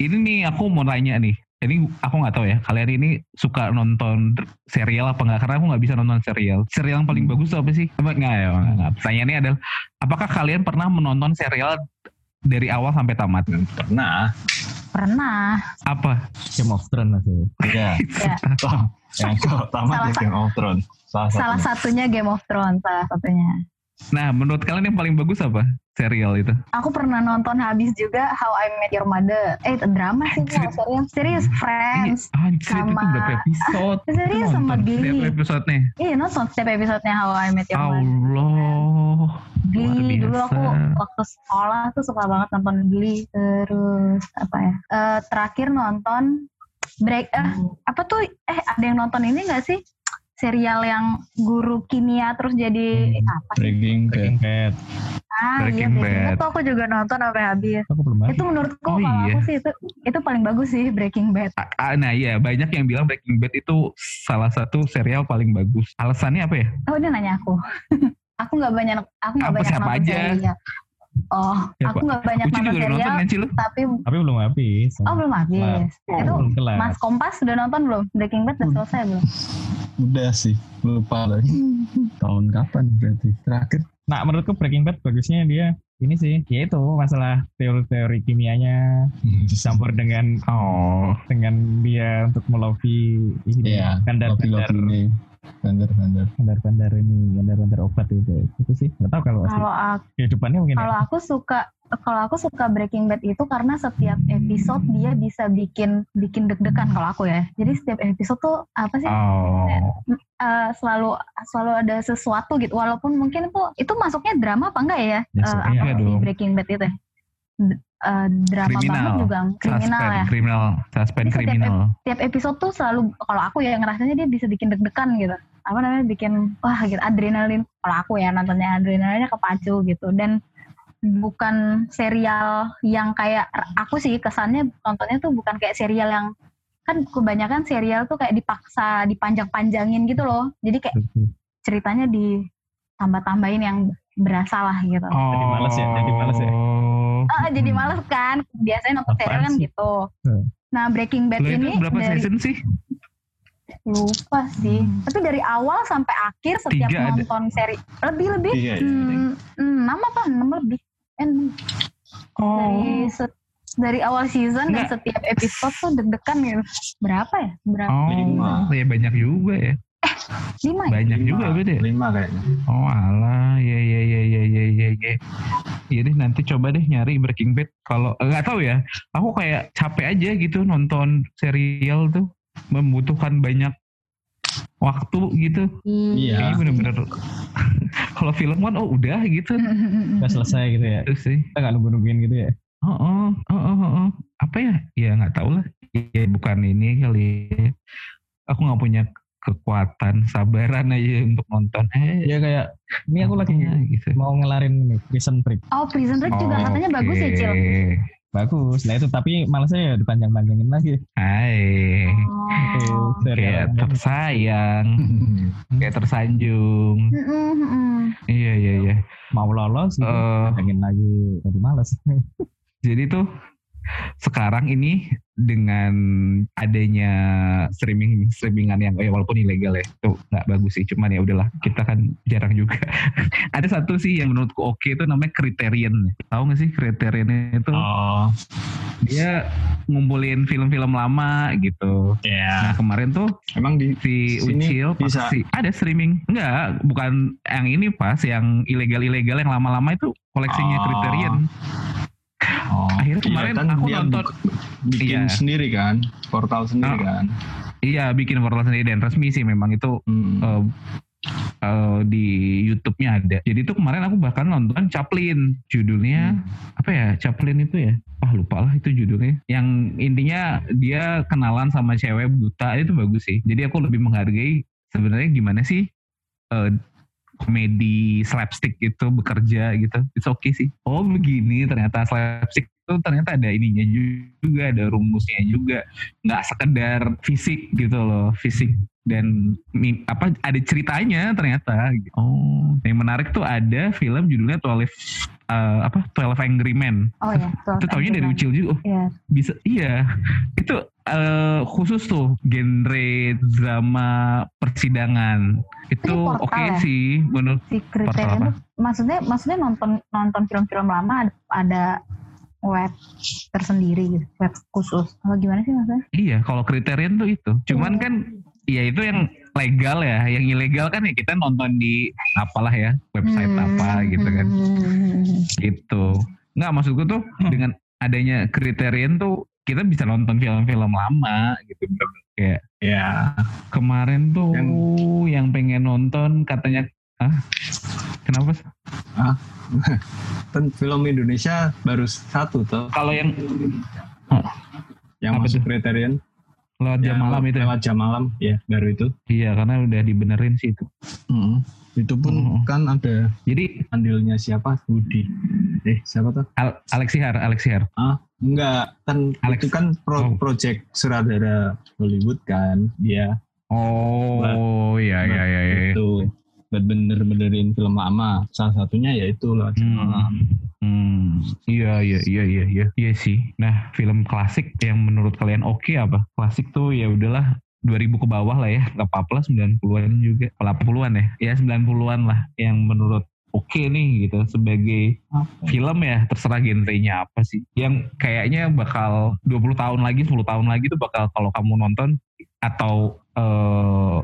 ini 0.00 0.16
nih 0.16 0.38
aku 0.48 0.72
mau 0.72 0.80
nanya 0.82 1.20
nih. 1.20 1.36
Ini 1.60 1.76
aku 2.00 2.14
nggak 2.24 2.34
tahu 2.34 2.46
ya. 2.48 2.56
Kalian 2.64 2.88
ini 2.96 3.10
suka 3.36 3.68
nonton 3.68 4.32
serial 4.64 5.12
apa 5.12 5.20
nggak? 5.20 5.44
Karena 5.44 5.54
aku 5.60 5.64
nggak 5.68 5.82
bisa 5.84 5.92
nonton 5.92 6.20
serial. 6.24 6.64
Serial 6.72 7.04
yang 7.04 7.08
paling 7.08 7.28
bagus 7.28 7.52
tuh 7.52 7.60
apa 7.60 7.70
sih? 7.76 7.92
Apa 8.00 8.16
nggak 8.16 8.32
ya? 8.32 8.48
Nggak. 8.80 8.90
Pertanyaannya 8.96 9.36
adalah, 9.44 9.58
apakah 10.00 10.28
kalian 10.32 10.64
pernah 10.64 10.88
menonton 10.88 11.36
serial 11.36 11.76
dari 12.40 12.72
awal 12.72 12.96
sampai 12.96 13.12
tamat? 13.12 13.44
Pernah. 13.76 14.32
Pernah. 14.90 15.60
Apa? 15.84 16.32
Game 16.56 16.72
of 16.72 16.80
Thrones. 16.88 17.20
Iya. 17.60 18.00
Ya. 18.24 18.36
Oh, 18.64 18.84
yang 19.20 19.34
pertama 19.42 19.90
Salah 19.90 20.06
di 20.06 20.12
Game 20.16 20.36
of 20.36 20.50
Thrones. 20.56 20.84
Salah, 21.10 21.28
Salah 21.34 21.58
satunya. 21.60 21.66
satunya 21.66 22.04
Game 22.08 22.30
of 22.30 22.40
Thrones, 22.46 22.78
salah 22.80 23.04
satunya. 23.10 23.50
Nah, 24.08 24.32
menurut 24.32 24.64
kalian 24.64 24.88
yang 24.88 24.96
paling 24.96 25.14
bagus 25.14 25.38
apa? 25.38 25.62
Serial 25.92 26.32
itu? 26.34 26.50
Aku 26.72 26.88
pernah 26.88 27.20
nonton 27.20 27.60
habis 27.60 27.92
juga 27.92 28.32
How 28.32 28.52
I 28.56 28.66
Met 28.80 28.90
Your 28.90 29.04
Mother. 29.04 29.60
Eh, 29.62 29.76
drama 29.76 30.24
sih, 30.32 30.40
Anjir. 30.40 30.56
nggak, 30.56 30.72
serius. 30.72 31.06
Serius, 31.12 31.44
Friends. 31.54 32.20
Iya, 32.26 32.40
Anjir, 32.40 32.72
itu 32.72 32.88
sama- 32.88 33.12
berapa 33.12 33.32
episode? 33.36 34.00
Serius 34.16 34.40
Itu 34.42 34.54
sama 34.56 34.74
Glee. 34.80 34.98
Setiap 35.04 35.30
episodenya. 35.30 35.80
Iya, 35.94 36.12
nonton 36.16 36.44
setiap 36.48 36.68
episodenya 36.72 37.14
How 37.14 37.30
I 37.36 37.48
Met 37.52 37.68
Your 37.68 37.78
Mother. 37.78 38.00
Allah. 38.00 39.28
Glee 39.70 40.16
dulu 40.18 40.36
aku 40.40 40.60
waktu 40.96 41.22
sekolah 41.22 41.82
tuh 41.92 42.02
suka 42.02 42.24
banget 42.24 42.48
nonton 42.50 42.88
Glee 42.88 43.28
terus 43.28 44.24
apa 44.34 44.56
ya 44.56 44.74
eh, 44.88 45.18
terakhir 45.28 45.68
nonton 45.68 46.48
break 46.98 47.28
eh 47.30 47.48
apa 47.84 48.00
tuh 48.02 48.24
eh 48.24 48.58
ada 48.58 48.80
yang 48.82 48.98
nonton 48.98 49.20
ini 49.22 49.44
gak 49.44 49.62
sih 49.62 49.78
serial 50.40 50.80
yang 50.82 51.04
guru 51.36 51.84
kimia 51.84 52.32
terus 52.34 52.52
jadi 52.54 52.88
Hmm. 53.12 53.28
apa 53.30 53.52
sih 53.54 53.62
Breaking 53.70 54.00
Bad. 54.02 54.10
Breaking 54.10 54.36
Bad. 54.38 54.72
ah 55.30 55.56
Breaking 55.60 55.70
iya 55.70 55.86
Breaking 55.92 55.94
Bad. 55.94 56.24
Bad 56.26 56.36
tuh 56.36 56.48
aku 56.48 56.60
juga 56.62 56.84
nonton 56.86 57.18
sampai 57.18 57.44
habis 57.46 57.84
Aku 57.86 58.00
belum 58.00 58.18
itu 58.26 58.42
menurutku 58.42 58.86
Oh, 58.86 58.96
kalau 58.96 59.20
iya. 59.20 59.24
aku 59.28 59.38
sih 59.42 59.54
itu 59.56 59.70
itu 60.02 60.18
paling 60.18 60.42
bagus 60.42 60.68
sih 60.70 60.84
Breaking 60.88 61.28
Bad 61.30 61.50
Ah, 61.54 61.68
ah, 61.78 61.92
Nah 61.94 62.10
iya 62.10 62.36
banyak 62.36 62.68
yang 62.68 62.84
bilang 62.84 63.04
Breaking 63.04 63.36
Bad 63.36 63.52
itu 63.52 63.92
salah 64.24 64.48
satu 64.48 64.84
serial 64.84 65.22
paling 65.22 65.52
bagus. 65.52 65.92
Alasannya 65.94 66.42
apa 66.42 66.56
ya? 66.56 66.66
oh 66.86 66.96
dia 66.96 67.08
nanya 67.08 67.36
aku 67.36 67.52
aku 68.42 68.52
nggak 68.56 68.72
banyak 68.72 68.96
aku 69.18 69.34
nggak 69.36 69.46
Apa, 69.46 69.56
banyak 69.58 69.70
siapa 69.70 69.82
nonton 69.86 70.00
aja? 70.00 70.16
serial 70.16 70.56
oh 71.28 71.58
Siapa? 71.74 71.90
aku 71.92 71.98
nggak 72.02 72.22
banyak 72.22 72.44
Uci 72.44 72.52
nonton 72.52 72.62
udah 72.62 72.72
nonton 72.72 72.90
serial 72.90 73.10
kan 73.10 73.26
tapi 73.54 73.80
Tapi 74.00 74.16
belum 74.18 74.36
habis. 74.38 74.92
oh 75.00 75.14
belum 75.14 75.32
habis 75.32 75.90
itu 76.02 76.32
Belum 76.32 76.50
kelar. 76.52 76.76
Mas 76.76 76.96
Kompas 76.96 77.34
udah 77.40 77.54
nonton 77.56 77.80
belum? 77.84 78.02
Breaking 78.12 78.42
Bad 78.42 78.56
udah 78.56 78.66
Hmm. 78.66 78.76
selesai 78.76 79.00
belum? 79.04 79.24
Udah 80.00 80.30
sih. 80.32 80.54
Lupa 80.80 81.20
lagi. 81.26 81.52
Tahun 82.22 82.44
kapan 82.48 82.84
berarti? 82.96 83.28
Terakhir. 83.42 83.80
Nah 84.04 84.20
menurutku 84.22 84.52
Breaking 84.52 84.82
Bad 84.82 84.98
bagusnya 85.00 85.44
dia 85.44 85.66
ini 86.00 86.16
sih, 86.16 86.40
yaitu 86.48 86.80
masalah 86.96 87.44
teori-teori 87.56 88.24
kimianya 88.24 89.04
campur 89.52 89.92
dengan 89.92 90.40
Oh, 90.48 91.12
dengan 91.28 91.52
dia 91.84 92.24
untuk 92.26 92.40
melobi 92.48 93.20
ini 93.44 93.76
Iya. 93.76 94.00
Lobby-lobby 94.02 94.80
ini. 94.80 95.02
Bandar-bandar. 95.40 96.28
bandar-bandar 96.36 96.90
ini 97.00 97.36
bandar-bandar 97.36 97.80
obat 97.80 98.08
itu 98.12 98.44
itu 98.60 98.72
sih 98.76 98.88
nggak 99.00 99.08
tahu 99.08 99.22
kalau 99.24 99.40
Kalau 99.48 99.72
aku, 99.72 100.04
kehidupannya 100.20 100.58
mungkin 100.60 100.76
ya. 100.76 100.80
kalau 100.84 100.96
aku 101.00 101.16
suka 101.16 101.60
kalau 102.04 102.20
aku 102.28 102.36
suka 102.38 102.70
Breaking 102.70 103.10
Bad 103.10 103.24
itu 103.26 103.42
karena 103.50 103.74
setiap 103.74 104.20
episode 104.30 104.84
dia 104.94 105.10
bisa 105.16 105.50
bikin 105.50 106.06
bikin 106.14 106.46
deg-degan 106.46 106.92
kalau 106.94 107.08
aku 107.10 107.26
ya. 107.26 107.50
Jadi 107.58 107.72
setiap 107.82 107.98
episode 107.98 108.38
tuh 108.38 108.56
apa 108.78 108.94
sih? 109.02 109.10
oh, 109.10 109.66
eh, 110.38 110.70
selalu 110.78 111.18
selalu 111.50 111.72
ada 111.82 111.96
sesuatu 112.04 112.60
gitu. 112.62 112.78
Walaupun 112.78 113.18
mungkin 113.18 113.50
itu 113.50 113.62
itu 113.80 113.92
masuknya 113.98 114.38
drama 114.38 114.70
apa 114.70 114.80
enggak 114.86 115.00
ya? 115.02 115.20
Ya, 115.34 115.44
suka. 115.50 115.64
apa 115.66 115.72
Iya 115.74 115.82
sih 115.82 115.94
dong. 115.98 116.20
Breaking 116.22 116.50
Bad 116.54 116.68
itu? 116.70 116.88
Eh, 118.00 118.28
drama 118.48 118.80
Kriminal. 118.80 118.96
banget 118.96 119.12
juga 119.20 119.38
kriminal 119.60 120.00
suspend, 120.00 120.16
ya. 120.16 120.24
kriminal, 120.24 120.62
suspend 120.88 121.28
kriminal. 121.36 121.76
tiap 122.08 122.18
episode 122.24 122.56
tuh 122.56 122.72
selalu 122.72 123.12
kalau 123.20 123.42
aku 123.44 123.60
ya 123.60 123.76
ngerasanya 123.76 124.16
dia 124.16 124.24
bisa 124.24 124.48
bikin 124.48 124.72
deg-degan 124.72 125.20
gitu 125.20 125.36
apa 125.68 125.78
namanya 125.84 126.08
bikin 126.08 126.56
wah 126.64 126.80
gitu 126.88 126.96
adrenalin 127.04 127.60
kalau 127.84 127.96
aku 128.00 128.16
ya 128.16 128.32
nontonnya 128.32 128.80
adrenalinnya 128.80 129.28
kepacu 129.28 129.84
gitu 129.84 130.08
dan 130.16 130.40
bukan 131.04 131.84
serial 131.92 132.72
yang 132.80 133.12
kayak 133.12 133.52
aku 133.76 134.00
sih 134.00 134.16
kesannya 134.16 134.72
nontonnya 134.80 135.20
tuh 135.20 135.36
bukan 135.36 135.60
kayak 135.60 135.76
serial 135.76 136.08
yang 136.08 136.32
kan 136.88 137.04
kebanyakan 137.04 137.68
serial 137.68 138.08
tuh 138.08 138.16
kayak 138.16 138.32
dipaksa 138.32 139.04
dipanjang-panjangin 139.12 140.08
gitu 140.08 140.24
loh 140.24 140.48
jadi 140.64 140.80
kayak 140.80 140.96
ceritanya 141.68 142.08
ditambah-tambahin 142.08 143.60
yang 143.60 143.78
berasa 144.16 144.72
lah 144.72 144.78
gitu 144.88 145.04
Oh, 145.04 145.32
Jadi 145.36 145.44
males 145.52 145.74
ya, 145.76 145.86
jadi 146.00 146.12
males 146.16 146.38
ya. 146.40 146.50
Ah, 147.32 147.46
jadi 147.48 147.70
males 147.70 148.02
kan 148.04 148.36
biasanya 148.52 148.94
nonton 148.96 149.14
Apaan 149.14 149.22
serial 149.22 149.40
kan 149.40 149.52
gitu 149.56 149.92
Hmm. 150.22 150.42
nah 150.68 150.84
Breaking 150.86 151.24
Bad 151.26 151.40
Lah, 151.40 151.48
itu 151.48 151.56
ini 151.60 151.70
berapa 151.76 151.96
dari 151.96 152.08
season 152.16 152.36
sih? 152.36 152.56
lupa 153.82 154.44
sih 154.52 154.82
tapi 155.02 155.18
dari 155.20 155.40
awal 155.40 155.80
sampai 155.84 156.12
akhir 156.28 156.58
setiap 156.60 156.90
Tiga 156.90 157.00
ada. 157.00 157.16
nonton 157.16 157.42
seri 157.48 157.76
lebih 158.02 158.26
lebih 158.36 158.52
Tiga 158.52 158.66
ya, 158.68 158.76
hmm, 158.76 159.30
enam 159.56 159.98
apa 160.04 160.20
enam 160.26 160.48
lebih 160.52 160.78
enam. 161.16 161.48
dari 162.36 163.08
se- 163.08 163.38
dari 163.72 164.00
awal 164.00 164.26
season 164.26 164.68
dan 164.68 164.84
Enggak. 164.84 164.90
setiap 164.92 165.22
episode 165.24 165.74
tuh 165.76 165.90
deg-degan 165.94 166.38
gitu 166.42 166.62
berapa 166.98 167.34
ya 167.36 167.50
berapa 167.62 167.94
Oh, 167.94 168.10
Lima. 168.10 168.66
ya 168.68 168.84
banyak 168.84 169.14
juga 169.14 169.54
ya. 169.54 169.74
Lima 170.60 170.82
ya 170.86 170.90
Banyak 170.92 171.20
juga 171.24 171.44
Lima. 171.44 171.54
berarti. 171.56 171.72
ya? 171.72 171.80
Lima 171.80 172.06
kayaknya. 172.12 172.40
Oh 172.68 172.86
alah, 172.88 173.52
ya 173.60 173.78
ya 173.80 174.00
ya 174.04 174.20
ya 174.24 174.42
ya 174.44 174.64
ya 174.68 174.88
ya. 174.96 175.12
Iya 175.90 176.00
deh 176.06 176.14
nanti 176.16 176.40
coba 176.44 176.72
deh 176.72 176.84
nyari 176.84 177.16
Breaking 177.16 177.52
Bad. 177.52 177.68
Kalau 177.84 178.16
eh, 178.16 178.26
nggak 178.28 178.44
tahu 178.46 178.60
ya, 178.62 178.80
aku 179.12 179.28
kayak 179.36 179.72
capek 179.72 180.06
aja 180.16 180.30
gitu 180.36 180.58
nonton 180.62 181.24
serial 181.36 182.08
tuh 182.08 182.28
membutuhkan 182.68 183.40
banyak 183.40 183.72
waktu 184.80 185.20
gitu. 185.38 185.62
Iya. 185.84 186.36
Kayaknya 186.38 186.56
bener-bener 186.56 186.94
kalau 188.16 188.32
film 188.32 188.58
kan 188.60 188.74
oh 188.76 188.88
udah 188.92 189.20
gitu. 189.28 189.56
udah 190.20 190.30
selesai 190.30 190.64
gitu 190.76 190.86
ya 190.86 191.00
Terus 191.08 191.20
sih. 191.24 191.38
kita 191.52 191.58
nggak 191.60 191.72
nunggu-nungguin 191.76 192.18
gitu 192.24 192.36
ya 192.48 192.50
Oh, 192.80 192.96
oh, 192.96 193.28
oh, 193.52 193.60
oh, 193.60 193.76
oh, 193.76 193.92
oh. 193.92 194.08
Apa 194.40 194.56
ya? 194.56 194.72
Ya 194.96 195.12
nggak 195.12 195.36
tahu 195.36 195.52
lah. 195.52 195.64
Ya 195.92 196.24
bukan 196.24 196.64
ini 196.64 196.96
kali. 196.96 197.52
ya. 197.52 197.76
Aku 198.48 198.64
nggak 198.64 198.80
punya 198.80 199.02
kekuatan 199.40 200.28
sabaran 200.28 200.92
aja 200.92 201.24
untuk 201.24 201.46
nonton. 201.48 201.84
Eh, 201.96 202.28
ya 202.28 202.36
kayak 202.38 202.66
ini 203.08 203.18
aku 203.24 203.34
lagi 203.38 203.54
gitu. 203.88 204.12
mau 204.18 204.34
ngelarin 204.36 204.86
ini 204.88 204.96
prison 205.08 205.40
break 205.46 205.62
oh 205.70 205.86
Prison 205.86 206.18
Break 206.18 206.34
juga 206.36 206.66
katanya 206.66 206.88
bagus 207.00 207.16
ya 207.18 207.30
Cil 207.32 207.52
bagus 208.30 208.86
lah 208.86 208.94
itu 208.94 209.10
tapi 209.10 209.42
malesnya 209.50 209.80
ya 209.82 209.94
dipanjang-panjangin 209.98 210.70
lagi 210.70 210.94
Hai. 211.18 212.06
Oh. 212.14 213.10
Kayak 213.26 213.74
tersayang, 213.74 214.86
kayak 215.82 215.94
tersanjung. 215.98 217.10
Iya 218.30 218.52
iya 218.54 218.72
iya. 218.86 218.94
mau 219.34 219.50
lolos 219.50 219.98
gitu, 219.98 220.06
Eh, 220.06 220.46
panjangin 220.50 220.78
lagi 220.82 221.12
jadi 221.46 221.58
males 221.62 221.90
jadi 222.86 223.02
tuh 223.06 223.26
sekarang 224.18 224.66
ini 224.70 225.06
dengan 225.40 225.92
adanya 226.60 227.12
streaming 227.72 228.28
streamingan 228.28 228.80
yang 228.84 228.94
ya 229.00 229.08
walaupun 229.08 229.40
ilegal 229.40 229.72
ya 229.76 229.84
itu 229.84 230.10
nggak 230.32 230.46
bagus 230.46 230.72
sih. 230.76 230.84
Cuman 230.84 231.12
ya 231.14 231.20
udahlah 231.24 231.48
kita 231.64 231.82
kan 231.84 232.12
jarang 232.28 232.52
juga. 232.52 232.76
Ada 233.56 233.80
satu 233.80 233.96
sih 233.96 234.20
yang 234.20 234.32
menurutku 234.36 234.60
oke 234.60 234.84
itu 234.84 235.04
namanya 235.08 235.32
Criterion. 235.32 236.12
Tahu 236.28 236.42
nggak 236.50 236.58
sih 236.60 236.68
Criterion 236.70 237.56
itu? 237.56 237.72
Oh, 237.72 238.28
dia 239.04 239.48
ngumpulin 239.88 240.44
film-film 240.44 240.92
lama 240.92 241.50
gitu. 241.58 242.14
Ya. 242.22 242.70
nah 242.70 242.74
kemarin 242.76 243.10
tuh 243.10 243.26
Emang 243.56 243.80
di 243.80 243.96
si 244.04 244.38
Ucil 244.44 244.94
bisa. 245.00 245.26
pasti 245.26 245.42
ada 245.56 245.70
streaming. 245.72 246.20
Enggak 246.28 246.78
bukan 246.84 247.34
yang 247.48 247.66
ini 247.66 247.88
pas 247.90 248.20
yang 248.22 248.62
ilegal-ilegal 248.68 249.40
yang 249.40 249.50
lama-lama 249.50 249.96
itu 249.96 250.12
koleksinya 250.36 250.78
Oh. 250.80 250.84
Criterion 250.86 251.34
oh, 252.70 252.88
Akhirnya 252.92 253.18
iya 253.18 253.26
kemarin 253.26 253.54
kan 253.54 253.68
aku 253.68 253.84
nonton. 253.86 254.24
bikin 254.88 255.20
Iya. 255.20 255.30
sendiri 255.30 255.66
kan, 255.68 255.94
portal 256.28 256.64
sendiri 256.64 256.96
Oh. 256.96 257.04
kan. 257.04 257.24
iya 257.80 258.12
bikin 258.12 258.38
portal 258.38 258.62
sendiri 258.62 258.86
dan 258.86 259.00
resmi 259.00 259.28
sih 259.28 259.42
memang 259.42 259.72
itu 259.72 260.00
Hmm. 260.04 260.38
eh, 260.40 260.62
eh, 261.60 262.00
di 262.04 262.26
YouTube-nya 262.64 263.10
ada. 263.18 263.38
Jadi 263.42 263.58
itu 263.60 263.72
kemarin 263.72 264.02
aku 264.02 264.16
bahkan 264.16 264.46
nonton 264.46 264.88
Chaplin, 264.88 265.56
judulnya 265.66 266.40
apa 266.74 266.90
ya? 266.90 267.06
Chaplin 267.16 267.60
itu 267.60 267.76
ya? 267.80 267.92
Ah 268.20 268.32
lupa 268.32 268.60
lah 268.60 268.72
itu 268.72 268.88
judulnya. 268.90 269.40
Yang 269.46 269.66
intinya 269.98 270.42
dia 270.70 271.24
kenalan 271.26 271.68
sama 271.68 271.94
cewek 271.94 272.28
buta 272.30 272.76
itu 272.76 272.92
bagus 272.92 273.24
sih. 273.24 273.40
Jadi 273.42 273.64
aku 273.64 273.80
lebih 273.80 274.00
menghargai 274.00 274.64
sebenarnya 274.88 275.28
gimana 275.30 275.60
sih 275.60 275.88
eh, 276.50 276.68
komedi 277.40 278.22
slapstick 278.22 278.76
itu 278.78 279.06
bekerja 279.08 279.72
gitu. 279.80 279.98
It's 280.12 280.28
okay 280.28 280.52
sih. 280.52 280.68
Oh 280.84 281.00
begini 281.00 281.64
ternyata 281.64 282.04
slapstick 282.04 282.68
itu 282.68 282.94
ternyata 283.00 283.38
ada 283.38 283.48
ininya 283.48 283.86
juga, 284.42 284.74
ada 284.74 284.84
rumusnya 284.90 285.40
juga. 285.46 285.78
Nggak 286.26 286.42
sekedar 286.44 287.00
fisik 287.24 287.60
gitu 287.74 287.98
loh, 287.98 288.34
fisik 288.36 288.70
dan 289.08 289.56
apa 290.08 290.32
ada 290.44 290.58
ceritanya 290.60 291.32
ternyata. 291.32 291.92
Oh, 292.16 292.76
yang 292.84 293.00
menarik 293.00 293.32
tuh 293.32 293.44
ada 293.44 293.92
film 293.96 294.28
judulnya 294.28 294.60
12 294.60 294.88
eh, 295.48 295.78
apa 295.84 296.04
12 296.12 296.36
Angry 296.36 296.74
Men. 296.76 297.08
Oh 297.24 297.32
ya. 297.32 297.48
Itu 297.80 297.86
taunya 297.88 298.10
dari 298.12 298.26
Ucil 298.28 298.50
juga. 298.52 298.76
Oh, 298.76 298.78
Iya. 298.84 299.04
bisa 299.32 299.52
iya. 299.64 299.94
Itu 300.56 300.84
eh, 301.08 301.60
khusus 301.64 302.04
tuh 302.04 302.36
genre 302.44 303.10
drama 303.56 304.08
persidangan. 304.60 305.64
Itu 305.88 306.28
oke 306.28 306.60
ya? 306.60 306.76
sih 306.78 307.24
menurut 307.24 307.60
Si 307.72 307.80
Portal 307.80 308.14
kriteria 308.14 308.36
apa? 308.36 308.48
tuh 308.52 308.54
maksudnya 308.80 309.18
maksudnya 309.24 309.58
nonton 309.60 309.90
nonton 310.12 310.42
film-film 310.48 310.88
lama 310.88 311.26
ada, 311.26 311.32
ada 311.52 311.84
web 312.60 312.92
tersendiri 313.56 314.20
gitu, 314.20 314.26
web 314.36 314.52
khusus. 314.76 315.16
Apa 315.24 315.34
gimana 315.40 315.64
sih 315.64 315.72
maksudnya? 315.72 316.04
Iya, 316.12 316.38
kalau 316.44 316.62
kriterian 316.62 317.16
tuh 317.16 317.28
itu. 317.32 317.52
Cuman 317.72 317.96
kan 317.96 318.44
ya 318.64 318.82
itu 318.84 319.00
yang 319.00 319.24
legal 319.52 319.98
ya, 320.00 320.24
yang 320.24 320.44
ilegal 320.46 320.86
kan 320.88 321.02
ya 321.02 321.12
kita 321.12 321.32
nonton 321.34 321.76
di 321.76 322.08
apalah 322.34 322.70
ya, 322.70 322.94
website 323.10 323.48
Hmm, 323.48 323.64
apa 323.66 323.90
gitu 324.06 324.28
kan. 324.28 324.46
hmm, 324.46 325.38
Gitu. 325.58 326.04
Nggak 326.52 326.72
maksudku 326.72 327.02
tuh 327.04 327.20
Hmm. 327.38 327.50
dengan 327.50 327.70
adanya 327.98 328.46
kriterian 328.46 329.16
tuh 329.16 329.44
kita 329.62 329.82
bisa 329.82 330.02
nonton 330.02 330.38
film-film 330.38 330.90
lama 330.90 331.54
gitu. 331.64 331.84
Kayak 332.34 332.60
Ya, 332.80 333.36
kemarin 333.68 334.32
tuh 334.32 334.56
Yang- 334.56 334.72
yang, 335.28 335.46
pengen 335.50 335.84
nonton 335.84 336.48
katanya 336.48 336.88
ah 337.18 337.44
kenapa? 338.24 338.56
sih? 338.56 338.64
kan 340.50 340.64
film 340.72 341.04
Indonesia 341.04 341.70
baru 341.84 342.08
satu 342.08 342.64
tuh 342.64 342.88
Kalau 342.88 343.12
yang 343.12 343.30
yang 345.20 345.36
Apa 345.36 345.44
masuk 345.44 345.60
kriterian. 345.62 346.16
Lewat 346.80 347.00
jam 347.00 347.12
Yang 347.12 347.22
malam 347.22 347.42
itu 347.44 347.56
ya? 347.56 347.64
Lewat 347.64 347.80
jam 347.80 347.96
malam, 347.96 348.24
ya 348.38 348.54
baru 348.66 348.86
itu. 348.88 349.06
Iya, 349.28 349.50
karena 349.54 349.74
udah 349.80 350.00
dibenerin 350.00 350.54
sih 350.56 350.72
itu. 350.72 350.84
Hmm. 351.28 351.60
Itu 351.92 352.14
pun 352.14 352.32
Hmm. 352.32 352.62
kan 352.64 352.86
ada 352.86 353.28
Jadi 353.44 353.84
andilnya 353.88 354.34
siapa? 354.34 354.78
Budi. 354.86 355.26
Eh, 355.84 355.98
siapa 356.02 356.30
tuh? 356.30 356.46
Al 356.54 356.78
Alexihar, 356.88 357.34
Alexihar. 357.34 357.90
Ah, 357.94 358.16
enggak. 358.38 358.94
Kan 359.04 359.34
Alex. 359.42 359.58
itu 359.60 359.68
kan 359.68 359.84
pro 360.00 360.18
Oh. 360.18 360.30
project 360.34 360.86
sutradara 360.92 361.74
Hollywood 361.98 362.38
kan. 362.44 362.88
Dia 362.96 363.36
Oh, 363.68 364.96
iya 364.96 365.22
iya 365.24 365.42
iya. 365.44 365.60
iya. 365.62 365.76
itu 365.92 366.26
buat 366.70 366.86
bener-benerin 366.86 367.74
film 367.74 367.98
lama. 367.98 368.46
Salah 368.54 368.74
satunya 368.78 369.10
yaitu 369.12 369.52
lewat 369.52 369.74
jam 369.74 369.90
malam. 369.98 370.30
Hmm. 370.30 370.70
Hmm, 370.80 371.44
iya 371.68 372.00
iya 372.00 372.24
iya 372.24 372.42
iya 372.46 372.64
iya 372.64 372.86
iya 372.96 373.12
sih. 373.12 373.42
Nah, 373.60 373.92
film 373.92 374.24
klasik 374.24 374.72
yang 374.80 375.02
menurut 375.04 375.36
kalian 375.36 375.66
oke 375.66 375.92
apa? 375.98 376.24
Klasik 376.38 376.72
tuh 376.72 376.96
ya 376.96 377.10
udahlah 377.10 377.58
2000 377.84 378.16
ke 378.16 378.26
bawah 378.28 378.56
lah 378.56 378.70
ya, 378.70 378.82
nggak 378.96 379.08
apa-apa 379.12 379.40
lah 379.40 379.44
90-an 379.44 380.14
juga. 380.24 380.48
80-an 380.56 381.12
ya. 381.18 381.26
Ya 381.42 381.52
90-an 381.58 382.20
lah 382.24 382.40
yang 382.56 382.80
menurut 382.86 383.26
oke 383.50 383.82
nih 383.82 384.30
gitu 384.30 384.46
sebagai 384.46 385.18
film 385.66 385.98
ya 386.06 386.24
terserah 386.30 386.62
genrenya 386.62 387.28
apa 387.28 387.44
sih. 387.44 387.60
Yang 387.74 388.08
kayaknya 388.16 388.70
bakal 388.72 389.36
20 389.44 389.74
tahun 389.76 390.00
lagi, 390.00 390.22
10 390.24 390.46
tahun 390.46 390.66
lagi 390.70 390.86
tuh 390.88 391.00
bakal 391.02 391.28
kalau 391.34 391.50
kamu 391.52 391.72
nonton 391.76 392.08
atau 392.62 393.20
eh 393.36 394.20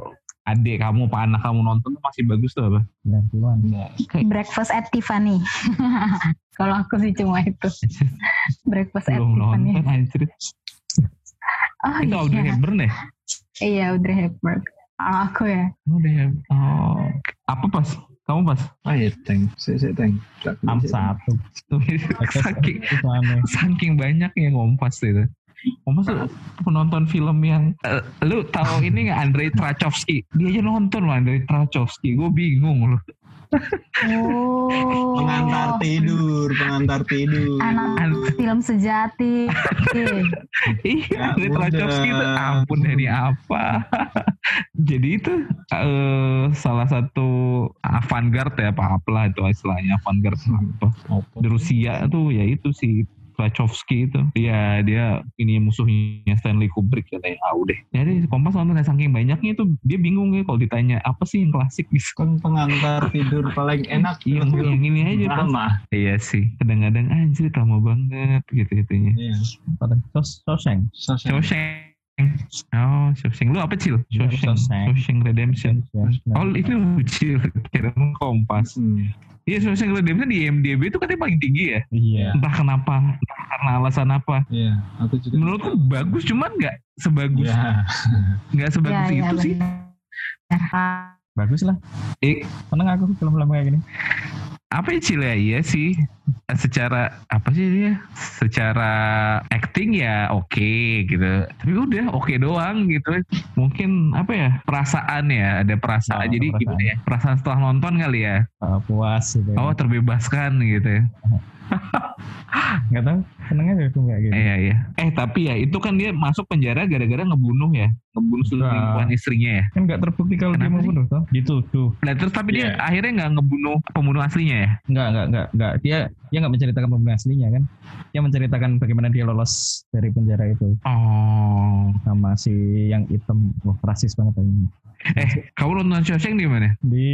adik 0.46 0.78
kamu 0.78 1.10
apa 1.10 1.18
anak 1.26 1.40
kamu 1.42 1.60
nonton 1.66 1.98
tuh 1.98 2.02
masih 2.06 2.22
bagus 2.22 2.54
tuh 2.54 2.70
apa? 2.70 2.80
90-an 3.02 3.58
Breakfast 4.30 4.70
at 4.70 4.86
Tiffany. 4.94 5.42
Kalau 6.58 6.86
aku 6.86 7.02
sih 7.02 7.12
cuma 7.12 7.42
itu. 7.42 7.68
Breakfast 8.70 9.10
at 9.10 9.18
Belum 9.18 9.42
Tiffany. 9.42 10.30
Oh 11.86 11.98
Itu 12.02 12.14
Audrey 12.14 12.42
iya. 12.42 12.54
Hepburn 12.54 12.78
ya? 12.78 12.90
Iya 13.58 13.82
Audrey 13.94 14.14
Hepburn. 14.14 14.60
Kalau 14.96 15.18
aku 15.28 15.42
ya. 15.50 15.64
Udah 15.90 16.12
ya. 16.14 16.26
Oh. 16.50 17.04
Apa 17.50 17.66
pas? 17.68 17.88
Kamu 18.26 18.42
pas? 18.42 18.58
Ah 18.82 18.98
ya, 18.98 19.10
tank. 19.22 19.54
Saya, 19.54 19.78
saya 19.78 19.94
tank. 19.94 20.18
am 20.66 20.82
satu 20.82 21.38
saking, 22.42 22.82
saking 23.46 23.92
banyaknya 23.94 24.50
ngompas 24.50 24.98
itu. 24.98 25.30
Ngompas 25.86 26.06
tuh 26.10 26.28
penonton 26.62 27.04
film 27.08 27.38
yang 27.42 27.72
eh, 27.86 28.02
lu 28.26 28.44
tahu 28.50 28.82
ini 28.84 29.10
nggak 29.10 29.20
Andrei 29.20 29.48
Trachovsky? 29.54 30.22
Dia 30.36 30.52
aja 30.52 30.60
nonton 30.62 31.06
loh 31.06 31.14
Andrei 31.14 31.42
Trachovsky. 31.46 32.14
Gue 32.14 32.30
bingung 32.30 32.94
loh. 32.94 33.00
Oh. 34.10 35.14
Pengantar 35.22 35.78
tidur, 35.78 36.50
pengantar 36.58 37.00
tidur. 37.06 37.62
Anak 37.62 38.34
film 38.34 38.58
sejati. 38.60 39.46
Iya, 40.82 41.04
Ya 41.12 41.20
Andrei. 41.36 41.52
Trachovsky 41.52 42.08
itu 42.10 42.26
ampun 42.26 42.78
dari 42.82 43.06
apa? 43.06 43.84
Jadi 44.88 45.08
itu 45.20 45.32
eh, 45.70 46.44
salah 46.56 46.88
satu 46.88 47.28
avant-garde 47.84 48.58
ya 48.66 48.70
apa 48.72 48.98
apalah 48.98 49.28
itu 49.30 49.42
istilahnya 49.46 50.00
avant-garde 50.00 50.40
apa 50.48 50.88
di 51.38 51.48
Rusia 51.50 52.08
tuh 52.08 52.32
ya 52.32 52.44
itu 52.46 52.72
si 52.72 53.04
Trachovsky 53.36 54.08
itu 54.08 54.20
ya 54.34 54.80
dia 54.82 55.22
ini 55.36 55.60
musuhnya 55.60 56.34
Stanley 56.40 56.72
Kubrick 56.72 57.06
katanya 57.12 57.36
ah 57.46 57.54
udah 57.54 57.76
jadi 57.92 58.24
Kompas 58.26 58.56
nonton 58.56 58.80
ya, 58.80 58.84
saking 58.84 59.12
banyaknya 59.12 59.54
itu 59.54 59.64
dia 59.84 59.98
bingung 60.00 60.34
ya 60.34 60.42
kalau 60.42 60.58
ditanya 60.58 60.98
apa 61.04 61.22
sih 61.28 61.44
yang 61.44 61.52
klasik 61.52 61.86
gitu 61.92 62.08
Kan 62.16 62.40
pengantar 62.40 63.12
tidur 63.12 63.52
paling 63.52 63.84
enak 63.86 64.18
yang, 64.24 64.48
film 64.50 64.80
yang 64.80 64.82
ini 64.82 65.00
aja 65.04 65.26
Pas. 65.30 65.38
lama. 65.44 65.66
iya 65.92 66.16
sih 66.16 66.48
kadang-kadang 66.58 67.12
anjir 67.12 67.52
lama 67.52 67.76
banget 67.78 68.42
gitu 68.50 68.72
itunya 68.72 69.12
Iya. 69.16 69.36
Pada 69.80 69.96
Sos 70.12 70.42
Soseng. 70.44 70.88
Soseng. 70.92 71.30
Shawshank 71.36 71.85
oh 72.72 73.06
Shawshank 73.12 73.52
lu 73.52 73.60
apa 73.60 73.76
cil 73.76 74.00
Iya, 74.08 74.28
Shawshank 74.32 74.96
Shawshank. 74.96 75.18
Redemption 75.22 75.84
oh 76.32 76.44
itu 76.52 76.72
lu 76.72 77.02
cil 77.04 77.38
kira 77.70 77.92
Kompas 78.16 78.74
Hmm. 78.74 79.12
iya 79.44 79.60
Shawshank 79.60 79.92
Redemption 79.92 80.28
di 80.28 80.44
IMDb 80.44 80.88
itu 80.88 80.96
katanya 80.96 81.20
paling 81.22 81.38
tinggi 81.38 81.64
ya 81.76 81.80
Iya. 81.88 82.26
entah 82.32 82.52
kenapa 82.52 82.94
entah 82.98 83.40
karena 83.46 83.70
alasan 83.78 84.08
apa 84.10 84.42
Iya, 84.48 84.80
aku 84.98 85.14
juga. 85.18 85.34
menurutku 85.36 85.70
bagus 85.86 86.22
cuman 86.24 86.50
nggak 86.56 86.76
sebagus 86.96 87.46
Iya. 87.46 87.84
nggak 88.50 88.70
sebagus 88.70 88.96
Iya, 88.96 89.12
iya, 89.12 89.22
itu 89.22 89.36
sih 89.38 89.54
benar. 89.54 91.14
Bagus 91.36 91.60
lah. 91.60 91.76
Eh, 92.24 92.48
Seneng 92.72 92.88
aku 92.88 93.12
film-film 93.12 93.52
kayak 93.52 93.64
gini. 93.68 93.78
Apa 94.76 94.88
ya 94.92 95.00
Cil 95.00 95.20
ya 95.24 95.34
iya 95.34 95.58
sih. 95.64 95.96
Secara 96.52 97.22
apa 97.32 97.48
sih 97.50 97.66
dia 97.66 97.92
secara 98.14 98.92
acting 99.48 99.96
ya 99.96 100.28
oke 100.30 101.08
gitu. 101.08 101.48
Tapi 101.48 101.72
udah 101.72 102.12
oke 102.12 102.36
doang 102.36 102.86
gitu. 102.92 103.24
Mungkin 103.56 104.12
apa 104.12 104.32
ya 104.36 104.50
perasaan 104.68 105.32
ya. 105.32 105.64
Ada 105.64 105.74
perasaan. 105.80 106.28
Oh, 106.28 106.28
jadi 106.28 106.46
perasaan. 106.52 106.60
gimana 106.60 106.82
ya? 106.84 106.96
Perasaan 107.02 107.36
setelah 107.40 107.58
nonton 107.72 107.94
kali 107.96 108.20
ya? 108.28 108.38
Uh, 108.60 108.78
puas 108.84 109.26
gitu. 109.32 109.50
oh 109.56 109.72
terbebaskan 109.72 110.60
gitu 110.60 110.88
ya. 111.00 111.04
Nggak 112.92 113.04
tahu. 113.04 113.20
Seneng 113.46 113.66
aja 113.70 113.82
aku 113.86 113.98
nggak 114.02 114.18
gitu. 114.20 114.32
Iya 114.32 114.54
iya. 114.58 114.74
Eh 114.96 115.10
tapi 115.10 115.40
ya 115.46 115.54
itu 115.54 115.76
kan 115.78 115.94
dia 115.94 116.10
masuk 116.10 116.46
penjara 116.46 116.84
gara-gara 116.84 117.22
ngebunuh 117.22 117.70
ya, 117.70 117.88
ngebunuh 118.12 118.44
selingkuhan 118.44 119.08
istrinya 119.10 119.50
ya. 119.58 119.64
Kan 119.70 119.82
nggak 119.86 120.00
terbukti 120.00 120.34
kalau 120.34 120.54
dia 120.54 120.66
Kenapa 120.66 120.74
mau 120.74 120.82
sih? 120.82 120.88
bunuh 120.90 121.04
toh. 121.06 121.22
Dituduh. 121.30 121.88
Nah 122.02 122.12
terus 122.12 122.32
tapi 122.32 122.50
dia 122.52 122.66
Iya. 122.66 122.82
akhirnya 122.82 123.12
nggak 123.16 123.30
ngebunuh 123.34 123.76
pembunuh 123.90 124.22
aslinya 124.22 124.56
ya? 124.58 124.70
Enggak, 124.86 125.06
enggak, 125.08 125.26
enggak, 125.26 125.46
enggak. 125.52 125.72
Dia 125.80 125.98
dia 126.26 126.38
nggak 126.40 126.52
menceritakan 126.52 126.88
pembunuh 126.88 127.14
aslinya 127.14 127.48
kan. 127.50 127.62
Dia 128.10 128.20
menceritakan 128.20 128.70
bagaimana 128.76 129.08
dia 129.08 129.22
lolos 129.22 129.52
dari 129.88 130.08
penjara 130.08 130.44
itu 130.46 130.74
Oh. 130.82 131.92
sama 132.02 132.34
si 132.34 132.52
yang 132.86 133.06
hitam. 133.06 133.54
Wah, 133.62 133.76
rasis 133.84 134.12
banget 134.12 134.40
ini. 134.40 134.66
Eh 135.06 135.28
kamu 135.54 135.84
nonton 135.84 136.02
Shawshank 136.02 136.34
di 136.34 136.48
mana? 136.48 136.72
Di 136.80 137.10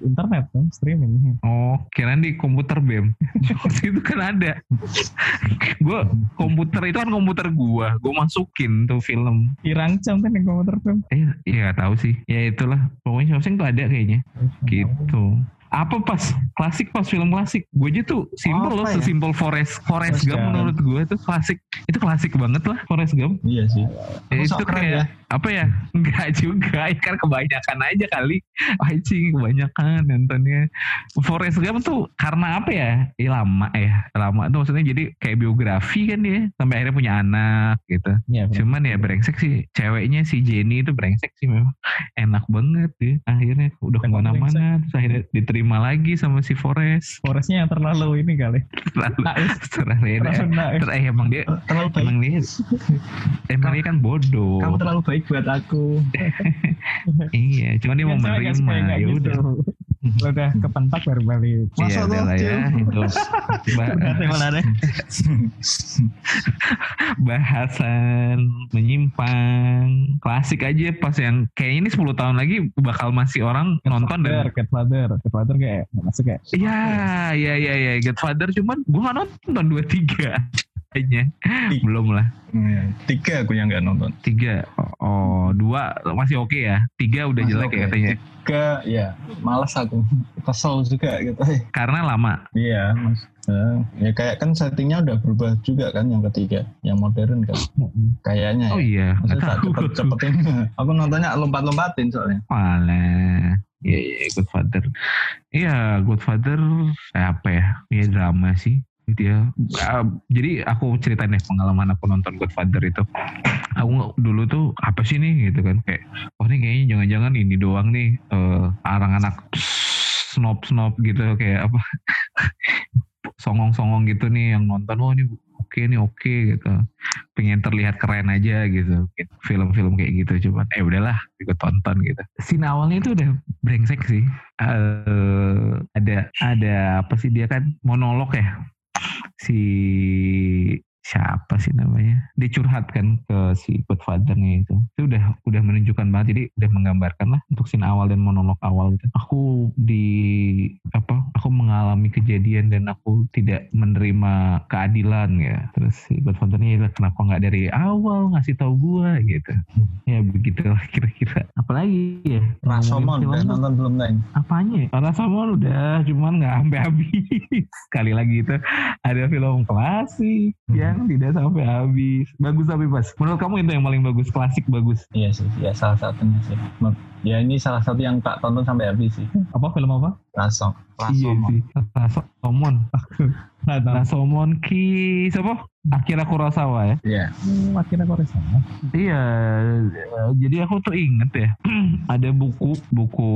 internet 0.00 0.48
kan, 0.50 0.64
streaming. 0.70 1.38
Oh, 1.40 1.76
kirain 1.92 2.18
di 2.18 2.34
komputer 2.34 2.80
BEM. 2.80 3.14
Waktu 3.62 3.92
itu 3.92 4.00
kan 4.00 4.18
ada. 4.34 4.58
Gue 5.78 6.00
komputer 6.34 6.82
itu 6.90 6.98
kan 6.98 7.10
komputer 7.10 7.46
gua, 7.54 7.96
gue 8.00 8.12
masukin 8.12 8.84
tuh 8.84 9.00
film. 9.00 9.54
Dirancang 9.62 10.20
kan 10.20 10.30
yang 10.34 10.44
komputer 10.44 10.76
film. 10.82 10.98
Eh, 11.14 11.28
iya 11.48 11.70
gak 11.70 11.78
tahu 11.80 11.94
sih. 11.96 12.14
Ya 12.26 12.50
itulah. 12.50 12.90
Pokoknya 13.02 13.36
Shawshank 13.36 13.56
tuh 13.60 13.68
ada 13.68 13.84
kayaknya. 13.86 14.20
Gitu. 14.66 15.24
Apa 15.68 16.00
pas? 16.00 16.22
Klasik 16.56 16.90
pas 16.90 17.06
film 17.06 17.28
klasik. 17.30 17.68
Gue 17.70 17.92
aja 17.92 18.02
tuh 18.02 18.26
simpel 18.34 18.72
loh 18.72 18.84
Apa 18.88 18.96
ya? 18.96 18.96
sesimpel 18.98 19.30
Forest 19.36 19.84
Forest 19.84 20.18
Forrest 20.18 20.20
Gump 20.24 20.42
menurut 20.50 20.76
gue 20.78 21.00
itu 21.04 21.16
klasik. 21.20 21.58
Itu 21.86 21.98
klasik 22.00 22.32
banget 22.34 22.62
lah 22.64 22.78
Forest 22.88 23.14
Gump. 23.14 23.38
Iya 23.44 23.64
sih. 23.68 23.84
Ya, 24.32 24.36
itu 24.42 24.64
kayak 24.64 24.90
ya. 24.90 25.04
apa 25.28 25.48
ya? 25.52 25.64
Enggak 25.96 26.28
juga 26.40 26.80
ya 26.88 26.98
kan 26.98 27.14
kebanyakan 27.20 27.78
aja 27.84 28.06
kali. 28.12 28.36
Anjing 28.88 29.36
kebanyakan 29.36 30.00
nontonnya. 30.08 30.60
Forrest 31.22 31.58
Gump 31.60 31.84
tuh 31.84 32.08
karena 32.16 32.62
apa 32.62 32.70
ya? 32.72 32.90
Ya 33.20 33.28
lama 33.36 33.68
ya 33.76 34.08
lama 34.16 34.48
tuh 34.48 34.64
maksudnya. 34.64 34.84
Jadi 34.88 35.02
kayak 35.20 35.38
biografi 35.38 36.08
kan 36.08 36.24
dia 36.24 36.48
sampai 36.56 36.74
akhirnya 36.80 36.94
punya 36.94 37.12
anak 37.20 37.76
gitu. 37.86 38.12
Benar. 38.28 38.46
cuman 38.54 38.82
ya 38.88 38.96
brengsek 38.96 39.36
sih 39.36 39.68
ceweknya 39.76 40.24
si 40.24 40.40
Jenny 40.40 40.80
itu 40.80 40.94
brengsek 40.96 41.34
sih 41.36 41.46
memang. 41.46 41.74
Enak 42.16 42.44
banget 42.48 42.90
deh 43.02 43.16
akhirnya 43.26 43.68
udah 43.82 44.00
ke 44.00 44.08
mana-mana 44.08 44.80
terus 44.82 44.94
akhirnya 44.96 45.20
diterima 45.34 45.57
lagi 45.64 46.14
sama 46.14 46.38
si 46.38 46.52
Forrest 46.52 47.20
Forestnya 47.20 47.62
yang 47.62 47.68
terlalu 47.68 48.20
ini 48.20 48.32
kali. 48.34 48.60
terlalu 48.92 49.18
Naif. 49.20 49.50
terlalu 49.68 50.18
Terlalu 50.18 50.50
naif. 50.50 50.80
ter- 50.80 50.92
eh, 50.92 51.02
emang 51.04 51.26
dia 51.28 51.42
Terlalu 51.64 51.88
baik. 51.88 52.02
emang 52.02 52.16
dia 52.18 52.36
emang 53.48 53.70
dia 53.72 53.82
kan 53.82 53.96
bodoh 53.98 54.58
Kamu 54.58 54.76
terlalu 54.76 55.00
baik 55.02 55.22
buat 55.26 55.46
aku. 55.46 55.84
Iya, 57.30 57.76
cuma 57.78 57.94
dia 57.94 58.04
mau 58.04 58.16
menerima. 58.16 58.72
Ya 58.88 58.96
gitu. 58.98 59.12
udah. 59.20 59.34
Lo 60.22 60.26
udah 60.30 60.50
kepentak 60.56 61.00
baru 61.04 61.20
balik. 61.22 61.68
Iya, 61.74 61.84
Masa 61.84 62.00
udah 62.06 62.20
lah 62.24 62.36
ya. 62.38 62.56
Itu 62.70 63.00
bahasan 67.18 68.36
menyimpang. 68.72 70.18
Klasik 70.20 70.62
aja 70.62 70.92
pas 70.94 71.14
yang 71.16 71.48
kayak 71.54 71.84
ini 71.84 71.88
10 71.90 72.14
tahun 72.14 72.36
lagi 72.36 72.70
bakal 72.78 73.10
masih 73.10 73.44
orang 73.44 73.78
nonton 73.84 74.24
dan 74.24 74.48
Godfather, 74.50 75.08
Godfather 75.20 75.47
kayak 75.56 75.88
nggak 75.88 76.04
masuk 76.04 76.24
kayak. 76.26 76.40
Iya, 76.50 76.78
iya, 77.32 77.52
iya, 77.56 77.72
iya, 77.74 77.92
Godfather 78.02 78.48
cuman 78.52 78.78
gua 78.84 79.00
gak 79.08 79.16
nonton 79.16 79.64
dua 79.66 79.82
tiga 79.82 80.30
kayaknya 80.88 81.28
belum 81.80 82.12
lah 82.12 82.26
Iya. 82.48 82.80
Tiga 83.04 83.44
aku 83.44 83.52
yang 83.52 83.68
nggak 83.68 83.84
nonton. 83.84 84.08
tiga 84.24 84.64
oh 84.98 85.52
dua 85.52 85.92
masih 86.02 86.40
oke 86.40 86.56
ya 86.56 86.80
tiga 86.96 87.28
udah 87.28 87.44
Masih 87.44 87.52
jelek 87.54 87.68
ya 87.68 87.76
oke. 87.76 87.84
katanya 87.84 88.12
Tiga, 88.48 88.64
ya 88.88 89.06
malas 89.44 89.76
aku. 89.76 90.00
Kesel 90.40 90.80
juga 90.88 91.20
gitu. 91.20 91.36
karena 91.68 92.00
lama 92.00 92.40
Iya, 92.56 92.96
mas. 92.96 93.20
Eh, 93.44 93.76
ya 94.00 94.10
kayak 94.16 94.40
kan 94.40 94.56
settingnya 94.56 95.04
udah 95.04 95.20
berubah 95.20 95.60
juga 95.60 95.92
kan 95.92 96.08
yang 96.08 96.24
ketiga, 96.32 96.64
yang 96.80 96.96
modern 96.96 97.44
kan. 97.44 97.56
Kayaknya 98.24 98.72
oh 98.72 98.80
ya. 98.80 98.88
iya 98.88 99.08
nggak 99.20 99.36
Maksudnya 99.36 99.44
tak 99.44 99.58
cepet-cepetin. 99.60 100.32
aku 100.80 100.90
nontonnya 100.96 101.36
lompat-lompatin 101.36 102.08
soalnya. 102.08 102.40
Malah. 102.48 103.60
Iya, 103.86 103.98
iya, 103.98 104.28
Godfather. 104.34 104.84
Iya, 105.54 105.76
Godfather 106.02 106.58
kayak 107.14 107.28
apa 107.38 107.48
ya? 107.48 107.66
Ya 107.94 108.04
drama 108.10 108.50
sih. 108.58 108.82
Dia, 109.08 109.48
ah, 109.80 110.04
jadi 110.28 110.68
aku 110.68 111.00
ceritain 111.00 111.32
deh 111.32 111.40
pengalaman 111.40 111.96
aku 111.96 112.04
nonton 112.04 112.36
Godfather 112.36 112.82
itu. 112.84 113.00
Aku 113.80 114.12
dulu 114.20 114.44
tuh 114.44 114.64
apa 114.84 115.00
sih 115.00 115.16
nih 115.16 115.48
gitu 115.48 115.64
kan 115.64 115.80
kayak, 115.88 116.04
oh 116.36 116.44
ini 116.44 116.60
kayaknya 116.60 116.84
jangan-jangan 116.92 117.32
ini 117.40 117.54
doang 117.56 117.88
nih 117.88 118.20
eh 118.20 118.66
arang 118.84 119.16
anak 119.16 119.48
snob 120.28 120.60
snob 120.68 120.92
gitu 121.00 121.24
kayak 121.40 121.72
apa 121.72 121.80
songong-songong 123.42 124.04
gitu 124.12 124.28
nih 124.28 124.60
yang 124.60 124.68
nonton 124.68 124.96
oh 125.00 125.10
ini 125.16 125.24
oke 125.68 125.84
nih 125.84 126.00
oke 126.00 126.34
gitu. 126.56 126.72
Pengen 127.36 127.60
terlihat 127.60 128.00
keren 128.00 128.32
aja 128.32 128.64
gitu. 128.64 129.04
Film-film 129.44 130.00
kayak 130.00 130.24
gitu 130.24 130.48
cuman 130.48 130.64
eh 130.72 130.80
udahlah 130.80 131.20
ikut 131.44 131.60
tonton 131.60 132.00
gitu. 132.00 132.24
Scene 132.40 132.64
awalnya 132.64 133.04
itu 133.04 133.12
udah 133.12 133.28
brengsek 133.60 134.00
sih. 134.08 134.24
Eh 134.64 135.76
ada 135.92 136.32
ada 136.40 137.04
apa 137.04 137.14
sih 137.20 137.28
dia 137.28 137.44
kan 137.44 137.76
monolog 137.84 138.32
ya. 138.32 138.64
Si 139.44 139.60
siapa 141.08 141.56
sih 141.56 141.72
namanya? 141.72 142.20
Dia 142.36 142.52
curhat 142.52 142.92
kan 142.92 143.16
ke 143.24 143.56
si 143.56 143.80
Godfather-nya 143.88 144.60
itu. 144.60 144.76
Itu 144.92 145.08
udah 145.08 145.40
udah 145.48 145.60
menunjukkan 145.64 146.06
banget. 146.12 146.26
Jadi 146.36 146.42
udah 146.60 146.70
menggambarkan 146.76 147.28
lah 147.32 147.40
untuk 147.48 147.64
scene 147.64 147.88
awal 147.88 148.12
dan 148.12 148.20
monolog 148.20 148.60
awal 148.60 148.92
gitu. 148.92 149.08
Aku 149.16 149.72
di 149.80 150.04
apa 150.92 151.24
aku 151.32 151.48
mengalami 151.48 152.12
kejadian 152.12 152.68
dan 152.68 152.92
aku 152.92 153.24
tidak 153.32 153.72
menerima 153.72 154.64
keadilan 154.68 155.40
ya. 155.40 155.72
Terus 155.72 155.96
si 156.04 156.20
Godfather-nya 156.20 156.76
"Ya, 156.76 156.88
kenapa 156.92 157.18
nggak 157.24 157.42
dari 157.48 157.72
awal 157.72 158.36
ngasih 158.36 158.60
tahu 158.60 158.76
gua? 158.76 159.16
Gitu. 159.24 159.52
Ya 160.04 160.20
begitulah 160.20 160.82
kira-kira. 160.92 161.48
Apalagi 161.56 162.20
ya 162.28 162.44
Rasomon 162.60 163.24
udah 163.24 163.42
nonton 163.48 163.72
belum 163.80 163.94
Neng? 163.96 164.20
apanya 164.36 164.76
ya? 164.84 164.88
Rasomon 164.92 165.56
udah 165.56 166.04
cuman 166.04 166.32
nggak 166.44 166.54
sampai 166.60 166.78
habis. 166.84 167.40
Sekali 167.88 168.12
lagi 168.12 168.44
itu 168.44 168.54
ada 169.00 169.22
film 169.32 169.64
klasik 169.64 170.52
yang 170.68 170.97
tidak 171.06 171.30
sampai 171.36 171.64
habis 171.64 172.26
bagus 172.40 172.66
tapi 172.66 172.84
pas 172.90 173.06
menurut 173.20 173.38
kamu 173.38 173.54
itu 173.62 173.70
yang 173.76 173.84
paling 173.86 174.02
bagus 174.02 174.28
klasik 174.32 174.64
bagus 174.66 175.00
Iya 175.14 175.30
sih, 175.32 175.48
ya 175.62 175.72
salah 175.72 175.98
satunya 175.98 176.38
sih. 176.44 176.56
Ya 177.26 177.42
ini 177.42 177.58
salah 177.58 177.82
satu 177.82 177.98
yang 177.98 178.22
tak 178.22 178.38
tonton 178.38 178.62
sampai 178.62 178.90
habis 178.90 179.14
sih. 179.18 179.26
Apa 179.54 179.74
film 179.74 179.90
apa? 179.90 180.14
Rasong. 180.38 180.74
iya 181.14 181.34
Rasomon. 181.34 181.50
sih 181.50 181.60
Rasomon 181.94 182.74
Nggak 183.64 183.80
tahu. 183.84 183.94
Rasomon 183.98 184.50
ki 184.62 184.84
siapa 185.32 185.66
Akira 185.88 186.24
Kurosawa 186.28 186.84
ya 186.84 186.96
Iya. 187.06 187.24
Hmm, 187.32 187.72
akhirnya 187.80 188.04
kok 188.04 188.20
sama. 188.28 188.58
Iya, 188.92 189.22
eh, 189.88 190.30
jadi 190.36 190.68
aku 190.68 190.84
tuh 190.84 190.92
inget 190.92 191.30
ya, 191.32 191.48
ada 192.14 192.28
buku 192.34 192.76
buku 192.92 193.32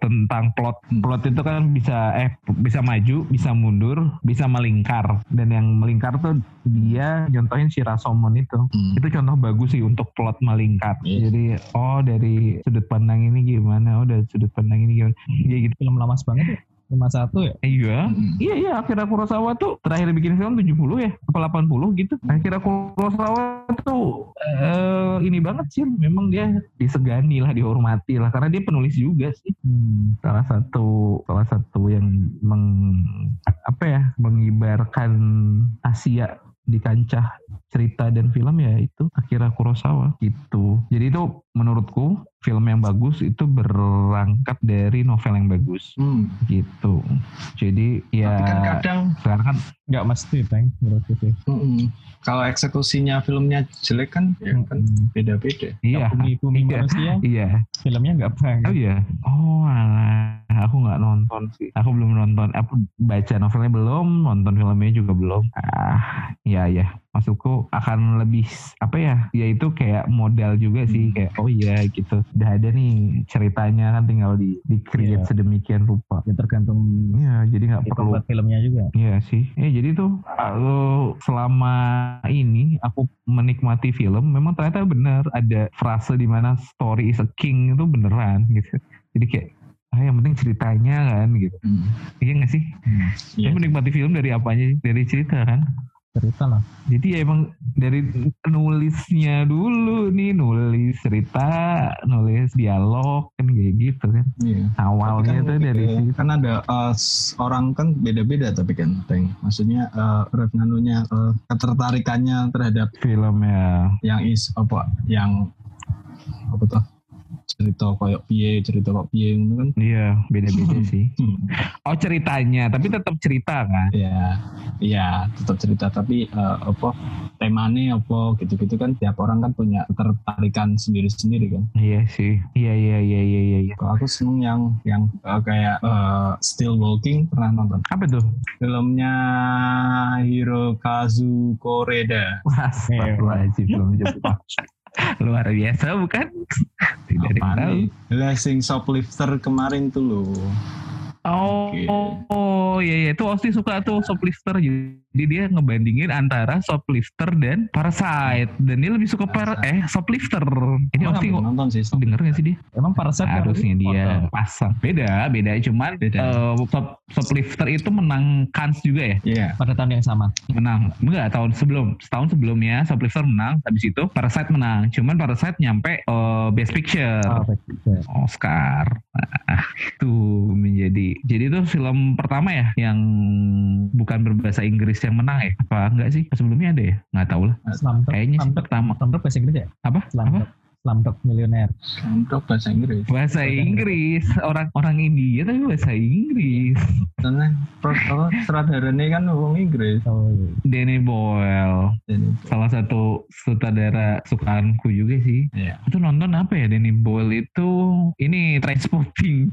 tentang 0.00 0.54
plot. 0.56 0.80
Plot 1.02 1.22
itu 1.28 1.40
kan 1.44 1.74
bisa 1.76 2.14
eh 2.16 2.30
bisa 2.62 2.80
maju, 2.80 3.26
bisa 3.28 3.50
mundur, 3.52 3.98
bisa 4.24 4.48
melingkar. 4.48 5.20
Dan 5.28 5.52
yang 5.52 5.66
melingkar 5.76 6.16
tuh 6.22 6.40
dia 6.64 7.28
nyontohin 7.28 7.68
si 7.68 7.84
Rasomon 7.84 8.38
itu. 8.38 8.56
Hmm. 8.56 8.96
Itu 8.96 9.10
contoh 9.12 9.36
bagus 9.36 9.76
sih 9.76 9.84
untuk 9.84 10.14
plot 10.16 10.40
melingkar. 10.40 10.96
Iya. 11.04 11.28
Jadi 11.28 11.44
oh 11.76 12.00
dari 12.00 12.62
sudut 12.64 12.86
pandang 12.88 13.28
ini 13.28 13.44
gimana, 13.44 14.00
oh 14.00 14.06
dari 14.08 14.24
sudut 14.30 14.48
pandang 14.56 14.88
ini 14.88 15.04
gimana. 15.04 15.16
Ya 15.44 15.56
gitu. 15.68 15.74
Film 15.76 16.00
lama 16.00 16.16
banget 16.16 16.46
ya. 16.56 16.58
51 16.90 17.46
ya. 17.46 17.54
Eh, 17.62 17.70
Iya, 17.70 18.00
Hmm. 18.10 18.34
Iya 18.42 18.54
iya 18.58 18.72
Akira 18.82 19.06
Kurosawa 19.06 19.54
tuh 19.56 19.78
terakhir 19.86 20.10
bikin 20.10 20.34
film 20.36 20.58
70 20.58 20.98
ya 20.98 21.10
apa 21.30 21.38
80 21.46 21.94
gitu. 21.94 22.14
Akira 22.26 22.58
Kurosawa 22.58 23.64
tuh 23.86 24.34
eh, 24.42 25.16
ini 25.22 25.38
banget 25.38 25.70
sih 25.70 25.86
memang 25.86 26.28
dia 26.34 26.50
disegani 26.76 27.38
lah 27.40 27.54
dihormati 27.54 28.18
lah 28.18 28.34
karena 28.34 28.50
dia 28.50 28.62
penulis 28.66 28.98
juga 28.98 29.30
sih. 29.30 29.54
Hmm. 29.62 30.18
Salah 30.20 30.44
satu 30.50 31.20
salah 31.24 31.46
satu 31.46 31.86
yang 31.88 32.04
meng 32.42 32.92
apa 33.46 33.84
ya 33.86 34.02
mengibarkan 34.18 35.12
Asia 35.86 36.36
di 36.66 36.78
kancah 36.78 37.34
cerita 37.70 38.10
dan 38.10 38.30
film 38.34 38.58
ya 38.58 38.74
itu 38.78 39.06
Akira 39.14 39.50
Kurosawa 39.54 40.18
gitu. 40.18 40.82
Jadi 40.90 41.10
itu 41.10 41.22
menurutku 41.54 42.18
film 42.40 42.64
yang 42.64 42.80
bagus 42.80 43.20
itu 43.20 43.44
berangkat 43.44 44.56
dari 44.60 45.04
novel 45.04 45.36
yang 45.36 45.46
bagus 45.46 45.92
Hmm. 45.94 46.24
gitu. 46.46 47.04
Jadi 47.54 48.00
ya 48.10 48.32
Tapi 48.32 48.42
kan 48.42 48.58
kadang 48.64 49.00
sekarang 49.20 49.44
kan 49.46 49.56
Nggak 49.90 50.06
mesti, 50.06 50.38
Teng. 50.46 50.70
Menurutku 50.78 51.12
sih. 51.18 51.32
mm-mm. 51.44 51.90
kalau 52.20 52.46
eksekusinya 52.46 53.18
filmnya 53.20 53.66
jelek 53.82 54.14
kan, 54.14 54.38
ya 54.38 54.54
kan 54.64 54.80
Hmm. 54.80 55.10
beda-beda. 55.10 55.74
iya 55.80 56.08
Bumi-bumi 56.08 56.60
iya 56.62 56.76
manusia, 56.78 57.12
iya 57.32 57.48
filmnya 57.76 58.12
nggak 58.16 58.30
oh 58.30 58.38
banget. 58.38 58.72
iya 58.72 58.94
oh 59.24 59.64
alah 59.64 60.38
aku 60.48 60.60
aku 60.60 60.76
nggak 60.84 61.00
nonton 61.00 61.42
sih. 61.56 61.68
Aku 61.74 61.88
belum 61.90 62.10
nonton. 62.14 62.48
Aku 62.52 62.72
baca 62.98 63.34
novelnya 63.36 63.70
belum, 63.70 64.06
nonton 64.22 64.52
filmnya 64.54 64.92
juga 64.92 65.12
belum. 65.12 65.42
Ah, 65.56 66.32
ya 66.42 66.68
ya. 66.68 66.86
Masukku 67.20 67.68
akan 67.68 68.16
lebih 68.16 68.48
apa 68.80 68.96
ya? 68.96 69.16
Ya 69.36 69.46
itu 69.52 69.68
kayak 69.76 70.08
modal 70.08 70.56
juga 70.56 70.88
sih. 70.88 71.12
Hmm. 71.12 71.14
Kayak 71.14 71.30
oh 71.36 71.48
iya 71.52 71.84
gitu. 71.84 72.24
Udah 72.32 72.48
ada 72.56 72.68
nih 72.72 73.22
ceritanya 73.28 73.92
kan 74.00 74.08
tinggal 74.08 74.40
di 74.40 74.56
di 74.64 74.80
create 74.80 75.20
Iya. 75.20 75.28
sedemikian 75.28 75.84
rupa. 75.84 76.24
Ya 76.24 76.32
tergantung 76.32 76.80
Iya, 77.12 77.44
jadi 77.52 77.64
nggak 77.76 77.84
perlu 77.92 78.16
filmnya 78.24 78.58
juga. 78.64 78.88
Iya 78.96 79.20
sih. 79.28 79.44
Ya 79.52 79.68
jadi 79.68 79.92
tuh 79.92 80.16
kalau 80.24 81.14
selama 81.20 81.74
ini 82.26 82.80
aku 82.80 83.04
menikmati 83.28 83.92
film, 83.92 84.32
memang 84.32 84.56
ternyata 84.56 84.86
benar 84.88 85.28
ada 85.36 85.68
frase 85.76 86.16
di 86.16 86.24
mana 86.24 86.56
story 86.56 87.12
is 87.12 87.20
a 87.20 87.28
king 87.36 87.76
itu 87.76 87.84
beneran 87.84 88.48
gitu. 88.48 88.80
Jadi 89.12 89.26
kayak 89.28 89.48
ah 89.90 89.98
yang 90.06 90.22
penting 90.22 90.38
ceritanya 90.38 90.96
kan 91.02 91.28
gitu. 91.34 91.56
Hmm. 91.66 91.82
Iya 92.22 92.32
nggak 92.38 92.50
sih? 92.54 92.62
Iya. 93.36 93.50
Kamu 93.50 93.58
menikmati 93.58 93.90
film 93.90 94.14
dari 94.14 94.30
apanya? 94.30 94.70
Dari 94.80 95.02
cerita 95.02 95.42
kan? 95.42 95.66
Cerita 96.10 96.42
lah. 96.42 96.58
Jadi 96.90 97.06
ya 97.14 97.18
emang 97.22 97.40
dari 97.72 98.02
nulisnya 98.44 99.46
dulu 99.46 100.10
nih 100.10 100.34
nulis 100.34 100.98
cerita, 100.98 101.46
nulis 102.02 102.50
dialog 102.52 103.30
kan 103.34 103.46
kayak 103.46 103.74
gitu 103.78 104.06
kan. 104.10 104.26
Iya. 104.42 104.64
Awalnya 104.74 105.22
Tapi 105.38 105.46
tuh 105.46 105.54
kan, 105.54 105.62
dari 105.62 105.84
situ. 105.86 106.10
kan 106.12 106.28
ada 106.34 106.52
s- 106.90 107.38
orang 107.38 107.64
kan 107.72 107.94
beda-beda 107.94 108.50
tapi 108.50 108.74
kan 108.74 109.06
Teng. 109.06 109.30
maksudnya 109.38 109.86
eh 109.88 110.22
red 110.34 110.50
nganunya 110.50 111.06
eh, 111.06 111.30
ketertarikannya 111.46 112.38
terhadap 112.50 112.90
Film 112.98 113.36
ya. 113.40 113.94
yang 114.02 114.20
is 114.20 114.50
apa 114.54 114.90
yang 115.06 115.46
apa 116.50 116.64
tuh 116.66 116.82
cerita 117.50 117.98
koyok 117.98 118.22
piye 118.24 118.62
cerita 118.62 118.90
kok 118.90 119.10
piye 119.10 119.34
itu 119.34 119.54
kan 119.58 119.68
Iya, 119.74 120.06
beda-beda 120.30 120.78
sih. 120.86 121.10
Hmm. 121.18 121.36
Oh 121.82 121.96
ceritanya, 121.96 122.70
tapi 122.70 122.86
tetap 122.86 123.14
cerita 123.18 123.66
kan? 123.66 123.88
ya 123.90 124.38
ya 124.80 125.28
tetap 125.34 125.60
cerita 125.60 125.92
tapi 125.92 126.24
eh, 126.24 126.56
apa 126.62 126.96
temanya 127.36 128.00
apa 128.00 128.32
gitu-gitu 128.38 128.80
kan 128.80 128.96
tiap 128.96 129.18
orang 129.18 129.40
kan 129.40 129.52
punya 129.52 129.84
ketertarikan 129.88 130.72
sendiri-sendiri 130.74 131.52
kan 131.52 131.62
Iya 131.74 132.06
sih. 132.08 132.40
Iya 132.54 132.72
iya 132.72 132.98
iya 132.98 133.20
iya 133.20 133.40
iya. 133.42 133.58
iya. 133.66 133.74
kalau 133.76 133.92
aku 133.94 134.06
seneng 134.06 134.40
yang 134.40 134.60
yang 134.84 135.02
eh, 135.20 135.40
kayak 135.42 135.76
eh, 135.80 136.30
Still 136.40 136.76
Walking 136.76 137.28
pernah 137.28 137.50
nonton 137.52 137.80
Apa 137.88 138.04
tuh? 138.06 138.24
filmnya 138.56 139.12
Hirokazu 140.22 141.56
Koreda 141.58 142.40
Wah, 142.44 142.68
astagfirullahaladzim 142.70 143.66
belum 143.68 143.90
Jepang. 143.96 144.38
Luar 145.22 145.46
biasa 145.46 145.94
bukan? 145.96 146.26
Tidak 147.10 147.30
ada 147.30 147.40
yang 147.42 147.54
tahu. 147.58 147.74
nih? 147.74 147.82
Blessing 148.08 148.58
Shoplifter 148.62 149.30
kemarin 149.42 149.90
tuh 149.90 150.04
loh 150.06 150.62
Oh, 151.20 151.68
Oke. 151.68 151.84
oh, 152.32 152.80
iya 152.80 152.96
iya. 152.96 153.10
Itu 153.12 153.28
Osti 153.28 153.52
suka 153.52 153.84
tuh 153.84 154.00
shoplifter. 154.00 154.56
Jadi 154.56 155.24
dia 155.26 155.50
ngebandingin 155.50 156.08
antara 156.08 156.64
shoplifter 156.64 157.28
dan 157.36 157.68
parasite. 157.68 158.48
Dan 158.56 158.80
dia 158.80 158.88
lebih 158.88 159.04
suka 159.04 159.28
para 159.28 159.58
eh 159.60 159.84
shoplifter. 159.84 160.40
Ini 160.90 161.02
Emang 161.02 161.12
Osti 161.12 161.26
nggak 161.28 161.36
kok 161.36 161.44
nonton 161.44 161.66
sih 161.68 161.82
Shoplifter. 161.82 162.00
denger 162.00 162.20
gak 162.24 162.34
sih 162.34 162.44
dia? 162.46 162.56
Emang 162.72 162.92
Parasite 162.94 163.28
harusnya 163.28 163.74
dia 163.74 164.04
pasang. 164.30 164.72
Beda 164.80 165.28
beda. 165.28 165.52
Cuman 165.60 165.90
Beda. 165.98 166.18
eh, 166.22 166.54
shop- 166.64 166.96
shoplifter 167.10 167.66
itu 167.68 167.88
menang 167.90 168.24
Cannes 168.50 168.80
juga 168.80 169.02
ya? 169.04 169.16
Iya. 169.20 169.46
Pada 169.58 169.76
tahun 169.76 170.00
yang 170.00 170.04
sama. 170.06 170.26
menang. 170.48 170.88
Enggak 170.98 171.36
tahun 171.36 171.50
sebelum. 171.52 171.86
Setahun 172.00 172.32
sebelumnya 172.32 172.86
Shoplifter 172.88 173.28
menang. 173.28 173.60
Habis 173.62 173.82
itu 173.84 174.02
Parasite 174.08 174.48
menang. 174.48 174.88
Cuman 174.88 175.20
Parasite 175.20 175.60
nyampe 175.60 176.00
eh, 176.00 176.48
Best 176.54 176.72
Picture. 176.72 177.20
Oh, 177.26 177.44
baik. 177.44 177.60
Baik. 177.84 178.02
Oscar. 178.16 178.86
Nah, 179.50 179.66
itu 179.74 180.14
menjadi 180.54 181.09
jadi 181.26 181.50
itu 181.50 181.58
film 181.66 182.14
pertama 182.14 182.50
ya 182.52 182.66
yang 182.78 182.98
bukan 183.94 184.22
berbahasa 184.22 184.62
Inggris 184.62 185.02
yang 185.02 185.18
menang 185.18 185.38
ya 185.42 185.52
apa 185.66 185.78
enggak 185.90 186.10
sih 186.14 186.22
sebelumnya 186.34 186.70
ada 186.74 186.82
ya 186.82 186.96
nggak 187.16 187.28
tahu 187.30 187.42
lah 187.50 187.56
Slumdog. 187.74 188.10
kayaknya 188.12 188.36
sih 188.38 188.42
Slumdog. 188.46 188.58
pertama 188.62 188.90
Slumdog 188.96 189.20
bahasa 189.24 189.38
Inggris 189.38 189.56
ya? 189.56 189.68
apa 189.82 190.00
apa 190.14 190.40
Slumdog. 190.80 191.12
Slumdog 191.12 191.16
Millionaire. 191.28 191.72
Untuk 192.08 192.40
bahasa 192.48 192.72
Inggris. 192.72 193.04
Bahasa 193.04 193.44
Inggris. 193.44 194.24
Orang 194.40 194.72
orang 194.72 194.96
India 194.96 195.44
tapi 195.44 195.60
bahasa 195.68 195.92
Inggris. 195.92 196.78
Karena 197.20 197.52
pro- 197.84 197.92
apa, 197.92 198.32
sutradaranya 198.48 199.20
kan 199.20 199.28
orang 199.28 199.60
Inggris. 199.60 200.00
Oh, 200.08 200.32
iya. 200.32 200.48
Danny 200.64 200.96
Boyle. 200.96 202.00
Salah 202.48 202.72
satu 202.72 203.28
sutradara 203.28 204.24
sukaanku 204.24 204.88
juga 204.88 205.20
sih. 205.20 205.52
Iya. 205.52 205.76
Itu 205.84 206.00
nonton 206.00 206.32
apa 206.32 206.56
ya 206.56 206.72
Danny 206.72 206.96
Boyle 206.96 207.44
itu? 207.44 207.68
Ini 208.16 208.64
Transporting. 208.64 209.52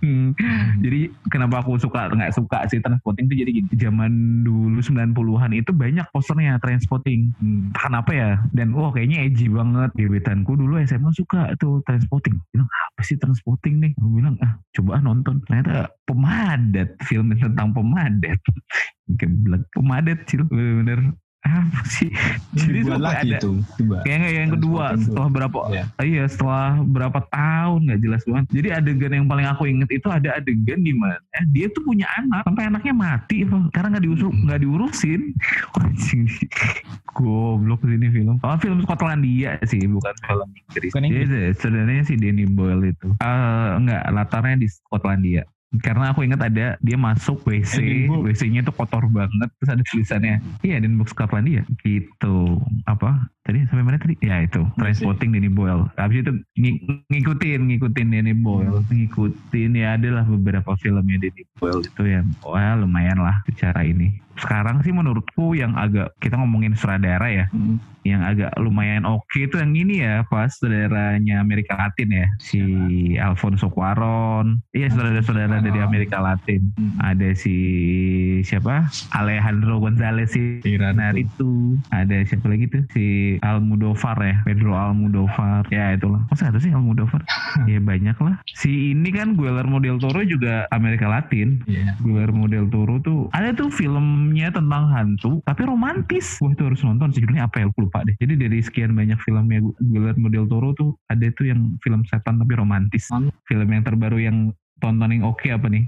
Jadi 0.79 1.11
kenapa 1.27 1.59
aku 1.59 1.75
suka 1.75 2.07
nggak 2.07 2.31
suka 2.39 2.71
sih 2.71 2.79
Transporting 2.79 3.27
itu? 3.27 3.43
Jadi 3.43 3.51
gini 3.59 3.69
zaman 3.75 4.11
dulu 4.47 4.79
90-an 4.79 5.51
itu 5.51 5.75
banyak 5.75 6.07
posternya 6.15 6.55
Transporting. 6.63 7.35
Hmm. 7.43 7.75
kenapa 7.75 8.11
ya? 8.15 8.31
Dan 8.55 8.71
wah 8.71 8.95
kayaknya 8.95 9.27
edgy 9.27 9.51
banget. 9.51 9.91
Gebetanku 9.97 10.55
dulu 10.55 10.79
SMA 10.87 11.16
suka 11.17 11.57
tuh 11.57 11.81
Transporting. 11.81 12.37
Bilang 12.53 12.69
apa 12.69 13.01
sih 13.01 13.17
Transporting 13.17 13.81
nih? 13.81 13.91
Aku 13.97 14.09
bilang 14.13 14.37
ah 14.45 14.61
coba 14.77 15.01
nonton. 15.01 15.41
Ternyata 15.49 15.89
pemadat 16.05 16.93
film 17.09 17.33
tentang 17.33 17.73
pemadat. 17.73 18.37
Geblek 19.19 19.65
pemadat 19.73 20.21
sih 20.29 20.37
bener-bener 20.37 21.17
apa 21.47 21.81
sih 21.87 22.09
jadi 22.53 22.79
sampai 22.83 22.99
lagi 23.01 23.29
ada 23.31 23.37
itu 23.39 23.51
Coba 23.77 23.95
Kayaknya 24.03 24.29
yang 24.29 24.51
kedua 24.51 24.83
setelah 24.95 25.29
berapa 25.29 25.59
Iya. 25.67 25.83
iya 26.03 26.23
setelah 26.27 26.67
berapa 26.81 27.19
tahun 27.27 27.79
nggak 27.87 27.99
jelas 27.99 28.21
banget. 28.23 28.45
Jadi 28.51 28.67
adegan 28.71 29.11
yang 29.13 29.27
paling 29.27 29.47
aku 29.47 29.63
inget 29.65 29.89
itu 29.89 30.07
ada 30.07 30.29
adegan 30.35 30.79
di 30.79 30.93
mana 30.93 31.17
dia 31.49 31.67
tuh 31.71 31.83
punya 31.83 32.07
anak 32.15 32.43
sampai 32.45 32.67
anaknya 32.67 32.93
mati 32.93 33.43
karena 33.71 33.87
nggak 33.95 34.05
diurus 34.05 34.23
Hmm. 34.27 34.43
nggak 34.45 34.59
diurusin. 34.61 35.21
Anjing. 35.81 36.23
Goblok 37.11 37.81
ini 37.87 38.07
film. 38.11 38.37
Oh 38.41 38.57
film 38.57 38.79
Skotlandia 38.83 39.57
sih 39.65 39.81
bukan 39.85 40.13
film 40.23 40.49
Inggris. 41.01 41.29
Dia 41.29 41.49
sebenarnya 41.57 42.03
si 42.05 42.13
Danny 42.15 42.45
Boyle 42.45 42.93
itu. 42.93 43.09
Eh 43.17 43.69
enggak 43.75 44.01
latarnya 44.13 44.61
di 44.61 44.67
Skotlandia. 44.69 45.43
Karena 45.83 46.15
aku 46.15 46.23
ingat 46.23 46.39
ada 46.47 46.79
dia 46.79 46.95
masuk 46.95 47.43
WC, 47.43 47.83
Edinburgh. 47.83 48.31
WC-nya 48.31 48.63
tuh 48.63 48.71
kotor 48.71 49.03
banget, 49.11 49.51
terus 49.59 49.69
ada 49.75 49.83
tulisannya, 49.83 50.39
iya 50.63 50.79
Edinburgh 50.79 51.11
Skotlandia, 51.11 51.67
gitu. 51.83 52.63
Apa? 52.87 53.27
Tadi 53.47 53.63
sampai 53.71 53.79
mana 53.79 53.95
tadi? 53.95 54.19
Ya 54.19 54.43
itu, 54.43 54.59
Transporting 54.75 55.31
Danny 55.31 55.47
Boyle. 55.47 55.87
Habis 55.95 56.27
itu 56.27 56.35
ng- 56.59 57.07
ngikutin, 57.07 57.59
ngikutin 57.71 58.07
Danny 58.11 58.35
Boyle, 58.35 58.83
ngikutin 58.91 59.71
ya 59.71 59.95
adalah 59.95 60.27
beberapa 60.27 60.75
filmnya 60.75 61.15
Danny 61.15 61.47
Boyle 61.55 61.79
itu 61.79 62.03
yang, 62.03 62.27
wah 62.43 62.75
lumayan 62.75 63.23
lah 63.23 63.39
secara 63.47 63.87
ini. 63.87 64.19
Sekarang 64.37 64.83
sih 64.85 64.93
menurutku 64.93 65.57
yang 65.57 65.73
agak 65.73 66.13
kita 66.21 66.37
ngomongin 66.37 66.75
sutradara 66.77 67.25
ya, 67.25 67.45
Hmm. 67.49 67.81
yang 68.05 68.21
agak 68.21 68.53
lumayan 68.61 69.01
oke 69.03 69.33
itu 69.33 69.57
yang 69.57 69.73
ini 69.73 69.99
ya 69.99 70.23
pas 70.29 70.53
saudaranya 70.53 71.41
Amerika 71.41 71.73
Latin 71.73 72.13
ya 72.13 72.27
si 72.37 72.61
Alfonso 73.17 73.67
Cuaron. 73.67 74.61
Iya 74.71 74.93
saudara-saudara 74.93 75.59
dari 75.59 75.81
Amerika 75.81 76.21
Latin. 76.21 76.69
Hmm. 76.77 76.93
ada 77.01 77.33
si 77.33 77.55
siapa? 78.45 78.93
Alejandro 79.11 79.81
Gonzalez 79.81 80.29
si 80.29 80.61
Kira 80.61 80.93
itu. 81.17 81.73
Ada 81.89 82.21
siapa 82.23 82.45
lagi 82.45 82.69
tuh? 82.69 82.85
Si 82.93 83.36
Almodovar 83.41 84.17
ya? 84.19 84.35
Pedro 84.43 84.73
Almodovar 84.73 85.65
ya 85.69 85.93
itulah. 85.93 86.23
Masa 86.29 86.49
satu 86.49 86.59
sih 86.59 86.71
Almodovar 86.71 87.21
ya 87.71 87.79
banyak 87.79 88.17
lah. 88.17 88.39
Si 88.49 88.91
ini 88.91 89.09
kan 89.09 89.33
Guillermo 89.33 89.77
del 89.77 89.97
Toro 89.97 90.21
juga 90.21 90.65
Amerika 90.69 91.07
Latin. 91.07 91.61
Iya. 91.65 91.97
Guillermo 92.01 92.45
del 92.47 92.67
Toro 92.67 92.97
tuh 92.99 93.27
ada 93.31 93.51
tuh 93.51 93.69
filmnya 93.69 94.49
tentang 94.49 94.89
hantu 94.89 95.41
tapi 95.43 95.65
romantis. 95.65 96.37
Wah 96.39 96.51
itu 96.51 96.63
harus 96.65 96.81
nonton. 96.81 97.09
Sih 97.11 97.21
judulnya 97.21 97.45
apa 97.45 97.61
ya? 97.61 97.69
Aku 97.69 97.85
lupa 97.85 98.03
deh. 98.03 98.15
Jadi 98.17 98.33
dari 98.37 98.59
sekian 98.59 98.93
banyak 98.93 99.19
filmnya 99.21 99.59
Gu- 99.59 99.77
Guillermo 99.79 100.27
del 100.27 100.45
Toro 100.45 100.71
tuh 100.73 100.95
ada 101.07 101.25
tuh 101.33 101.49
yang 101.49 101.75
film 101.81 102.01
setan 102.05 102.37
tapi 102.37 102.53
romantis. 102.53 103.09
Film 103.45 103.67
yang 103.67 103.83
terbaru 103.83 104.19
yang 104.19 104.37
tonton 104.77 105.09
yang 105.09 105.25
oke 105.25 105.43
apa 105.43 105.65
nih? 105.65 105.83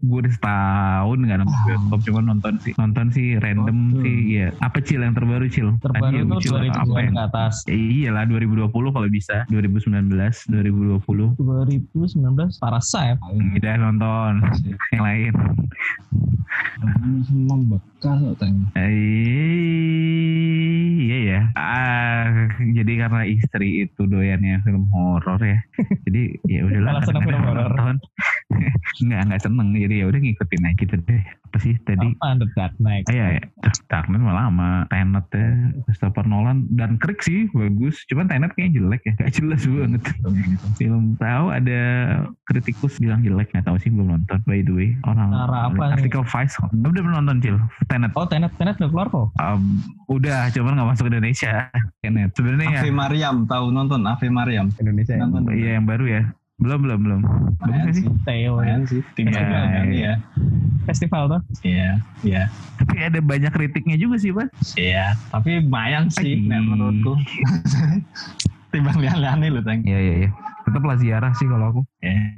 Gue 0.00 0.18
udah 0.20 0.32
setahun 0.32 1.18
nggak 1.18 1.38
nonton 1.38 1.52
Oh. 1.54 1.66
bioskop 1.66 2.00
cuma 2.02 2.20
nonton 2.20 2.54
sih 2.58 2.72
nonton 2.74 3.06
sih 3.08 3.26
random 3.36 3.78
Oh, 3.90 4.00
sih 4.00 4.16
ya 4.34 4.48
apa 4.58 4.78
cil 4.80 5.00
yang 5.00 5.12
terbaru 5.12 5.46
cil? 5.46 5.76
Terbaru 5.78 6.02
Tadi 6.02 6.16
ya, 6.16 6.22
tuh 6.24 6.38
Cil, 6.40 6.52
apa 6.52 6.64
2000 6.64 6.98
yang 7.00 7.14
ke 7.14 7.22
atas. 7.22 7.54
Ya 7.64 7.76
iyalah 7.76 8.24
2020 8.24 8.68
kalau 8.90 9.08
bisa. 9.08 9.36
2019 9.46 10.08
2020 10.48 11.36
2019 11.36 12.16
Parasite. 12.56 13.18
udah 13.54 13.74
nonton 13.76 14.32
yang 14.92 15.02
lain. 15.02 15.32
Membekas 17.30 18.20
Teng 18.36 18.56
Eh, 18.74 18.90
iya 18.92 20.53
ya. 21.34 21.42
Ah, 21.58 22.48
jadi 22.62 22.92
karena 23.06 23.22
istri 23.26 23.86
itu 23.86 24.06
doyannya 24.06 24.62
film 24.62 24.86
horor 24.94 25.40
ya. 25.42 25.58
jadi 26.06 26.22
ya 26.46 26.60
udahlah. 26.64 27.02
Seneng 27.02 27.24
film 27.26 27.42
horor. 27.42 27.70
Nonton. 27.74 27.96
Enggak, 29.02 29.20
enggak 29.26 29.42
seneng. 29.42 29.68
Jadi 29.74 29.94
ya 30.00 30.04
udah 30.06 30.20
ngikutin 30.20 30.62
aja 30.64 30.74
gitu 30.78 30.96
deh. 31.02 31.22
Apa 31.44 31.56
sih 31.62 31.74
tadi? 31.86 32.08
Apa 32.18 32.34
The 32.34 32.46
Dark 32.58 32.74
Knight? 32.78 33.04
Ah, 33.06 33.12
iya, 33.14 33.26
ya. 33.38 33.42
Dark 33.86 34.06
Knight 34.06 34.22
malah 34.22 34.50
lama. 34.50 34.70
Tenet 34.90 35.26
ya, 35.30 35.48
Christopher 35.86 36.24
Nolan 36.26 36.66
dan 36.74 36.98
Krik 36.98 37.22
sih 37.22 37.46
bagus. 37.50 38.02
Cuman 38.10 38.26
Tenet 38.26 38.50
kayaknya 38.54 38.82
jelek 38.82 39.02
ya. 39.06 39.12
Gak 39.22 39.32
jelas 39.38 39.62
banget. 39.64 40.02
Film 40.74 41.14
tahu 41.16 41.46
ada 41.50 41.82
kritikus 42.44 42.98
bilang 42.98 43.22
jelek 43.22 43.48
nggak 43.50 43.64
tahu 43.64 43.76
sih 43.80 43.88
belum 43.88 44.14
nonton 44.14 44.38
by 44.44 44.60
the 44.60 44.72
way 44.72 44.88
orang 45.08 45.32
Cara 45.32 45.58
apa 45.70 45.82
nih? 45.94 45.94
artikel 45.96 46.22
Vice 46.22 46.54
udah 46.60 47.02
belum 47.02 47.16
nonton 47.24 47.36
Cil 47.40 47.56
Tenet 47.88 48.10
Oh 48.14 48.26
Tenet, 48.28 48.52
Tenet 48.60 48.76
udah 48.78 48.90
keluar 48.90 49.06
kok. 49.08 49.28
Um, 49.40 49.80
udah 50.10 50.52
cuman 50.52 50.76
nggak 50.76 50.88
masuk 50.92 51.06
Indonesia 51.08 51.70
Tenet 52.04 52.30
sebenarnya 52.36 52.68
ya 52.68 52.80
Ave 52.84 52.92
Mariam 52.92 53.36
tahu 53.48 53.72
nonton 53.72 54.04
Ave 54.04 54.28
Mariam 54.28 54.68
Indonesia. 54.76 55.16
ya? 55.16 55.24
nonton 55.24 55.50
iya 55.56 55.70
yang 55.80 55.86
baru 55.88 56.04
ya 56.04 56.22
belum 56.64 56.80
belum 56.80 56.98
belum. 57.04 57.20
Nggak 57.60 57.92
sih? 57.92 58.04
Theo 58.24 58.64
ya. 58.64 58.80
sih. 58.88 59.04
Tinggal 59.12 59.36
Ya, 59.44 59.68
kan 59.68 59.86
ya. 59.92 60.14
Festival 60.88 61.22
tuh. 61.28 61.40
iya 61.60 62.00
iya. 62.24 62.42
Tapi 62.80 62.96
ada 63.04 63.20
banyak 63.20 63.52
kritiknya 63.52 64.00
juga 64.00 64.16
sih 64.16 64.32
pak. 64.32 64.48
Iya 64.80 65.12
tapi 65.28 65.60
lumayan 65.60 66.08
sih 66.08 66.40
nek 66.40 66.64
menurutku. 66.64 67.20
Timbang 68.72 68.98
lihat-lihat 68.98 69.38
nih 69.38 69.50
lu 69.52 69.60
teng. 69.60 69.84
Iya 69.84 69.98
iya 70.00 70.14
iya. 70.24 70.30
Tetap 70.64 70.82
lah 70.82 70.96
ziarah 70.96 71.32
sih 71.36 71.44
kalau 71.44 71.66
aku. 71.76 71.80
Iya. 72.00 72.32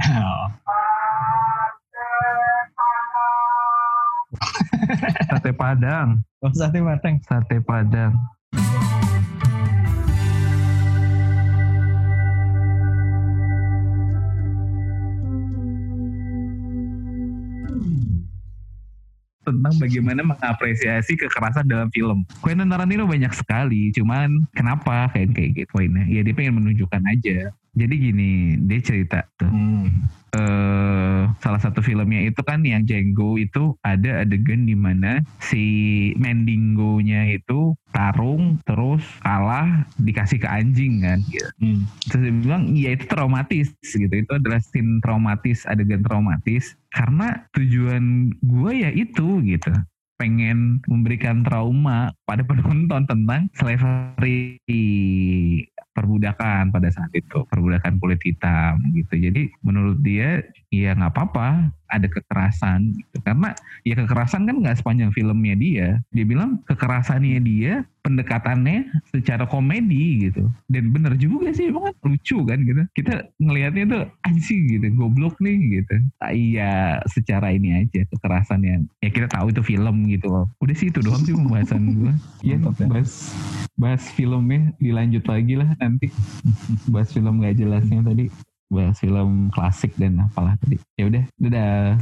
sate 5.30 5.50
padang. 5.54 6.20
Oh 6.42 6.50
sate 6.52 6.82
mateng. 6.82 7.22
sate 7.24 7.62
padang 7.62 8.12
tentang 19.46 19.74
bagaimana 19.78 20.20
mengapresiasi 20.26 21.14
kekerasan 21.14 21.70
dalam 21.70 21.86
film. 21.94 22.26
Quentin 22.42 22.66
Tarantino 22.66 23.06
banyak 23.06 23.30
sekali, 23.30 23.94
cuman 23.94 24.50
kenapa 24.50 25.06
kayak 25.14 25.30
kayak 25.38 25.50
gitu 25.54 25.70
poinnya? 25.70 26.04
Ya 26.10 26.26
dia 26.26 26.34
pengen 26.34 26.58
menunjukkan 26.58 27.02
aja. 27.06 27.54
Jadi 27.76 27.94
gini, 27.94 28.56
dia 28.66 28.80
cerita 28.82 29.22
tuh 29.38 29.46
Hmm. 29.46 30.08
Eh 30.36 31.22
salah 31.40 31.60
satu 31.60 31.80
filmnya 31.80 32.28
itu 32.28 32.40
kan 32.44 32.60
yang 32.62 32.84
Django 32.84 33.40
itu 33.40 33.72
ada 33.80 34.22
adegan 34.22 34.68
di 34.68 34.76
mana 34.76 35.24
si 35.40 35.64
Mendingo-nya 36.20 37.32
itu 37.32 37.72
tarung 37.90 38.60
terus 38.68 39.02
kalah 39.24 39.88
dikasih 39.96 40.44
ke 40.44 40.48
anjing 40.48 41.00
kan 41.00 41.18
gitu. 41.32 41.48
Hmm. 41.60 41.88
Terus 42.08 42.20
dia 42.28 42.34
bilang 42.34 42.62
iya 42.76 42.90
itu 42.92 43.04
traumatis 43.08 43.72
gitu. 43.80 44.12
Itu 44.12 44.32
adalah 44.36 44.60
scene 44.60 45.00
traumatis, 45.00 45.64
adegan 45.64 46.04
traumatis 46.04 46.76
karena 46.92 47.44
tujuan 47.56 48.32
gue 48.40 48.72
ya 48.72 48.90
itu 48.92 49.40
gitu 49.44 49.72
pengen 50.16 50.80
memberikan 50.88 51.44
trauma 51.44 52.12
pada 52.24 52.42
penonton 52.48 53.04
tentang 53.04 53.52
slavery 53.56 54.60
perbudakan 55.96 56.68
pada 56.68 56.92
saat 56.92 57.08
itu 57.16 57.48
perbudakan 57.48 57.96
kulit 57.96 58.20
hitam 58.20 58.76
gitu. 58.92 59.16
Jadi 59.16 59.48
menurut 59.64 59.96
dia 60.04 60.44
ya 60.68 60.92
nggak 60.92 61.16
apa-apa 61.16 61.72
ada 61.90 62.06
kekerasan 62.10 62.94
gitu. 62.96 63.16
Karena 63.22 63.54
ya 63.82 63.94
kekerasan 63.98 64.46
kan 64.46 64.56
nggak 64.62 64.78
sepanjang 64.82 65.10
filmnya 65.14 65.54
dia. 65.58 65.88
Dia 66.12 66.24
bilang 66.24 66.62
kekerasannya 66.66 67.38
dia 67.42 67.84
pendekatannya 68.06 68.86
secara 69.10 69.50
komedi 69.50 70.30
gitu. 70.30 70.46
Dan 70.70 70.94
bener 70.94 71.18
juga 71.18 71.50
sih 71.50 71.74
emang 71.74 71.90
kan 71.90 71.94
lucu 72.06 72.38
kan 72.46 72.58
gitu. 72.62 72.82
Kita 72.94 73.26
ngelihatnya 73.42 73.84
tuh 73.90 74.02
anjing 74.22 74.62
gitu 74.70 74.86
goblok 74.94 75.34
nih 75.42 75.82
gitu. 75.82 75.96
Ah, 76.22 76.30
iya 76.30 77.02
secara 77.10 77.50
ini 77.50 77.82
aja 77.82 78.06
kekerasan 78.14 78.62
yang 78.62 78.82
ya 79.02 79.10
kita 79.10 79.26
tahu 79.26 79.50
itu 79.50 79.62
film 79.66 80.06
gitu 80.06 80.30
loh. 80.30 80.46
Udah 80.62 80.74
sih 80.78 80.94
itu 80.94 81.02
doang 81.02 81.22
sih 81.26 81.34
pembahasan 81.34 81.82
gue 81.98 82.12
ya 82.54 82.56
Mantap 82.62 82.78
ya. 82.78 82.86
bahas 82.86 83.12
bahas 83.76 84.02
filmnya 84.14 84.70
dilanjut 84.78 85.24
lagi 85.26 85.54
lah 85.58 85.68
nanti. 85.82 86.08
Bahas 86.86 87.10
film 87.10 87.42
gak 87.42 87.58
jelasnya 87.58 88.06
tadi 88.06 88.30
bahas 88.66 88.98
film 88.98 89.48
klasik 89.54 89.94
dan 89.98 90.22
apalah 90.22 90.58
tadi. 90.58 90.78
Ya 90.98 91.06
udah 91.06 91.24
dadah 91.38 91.98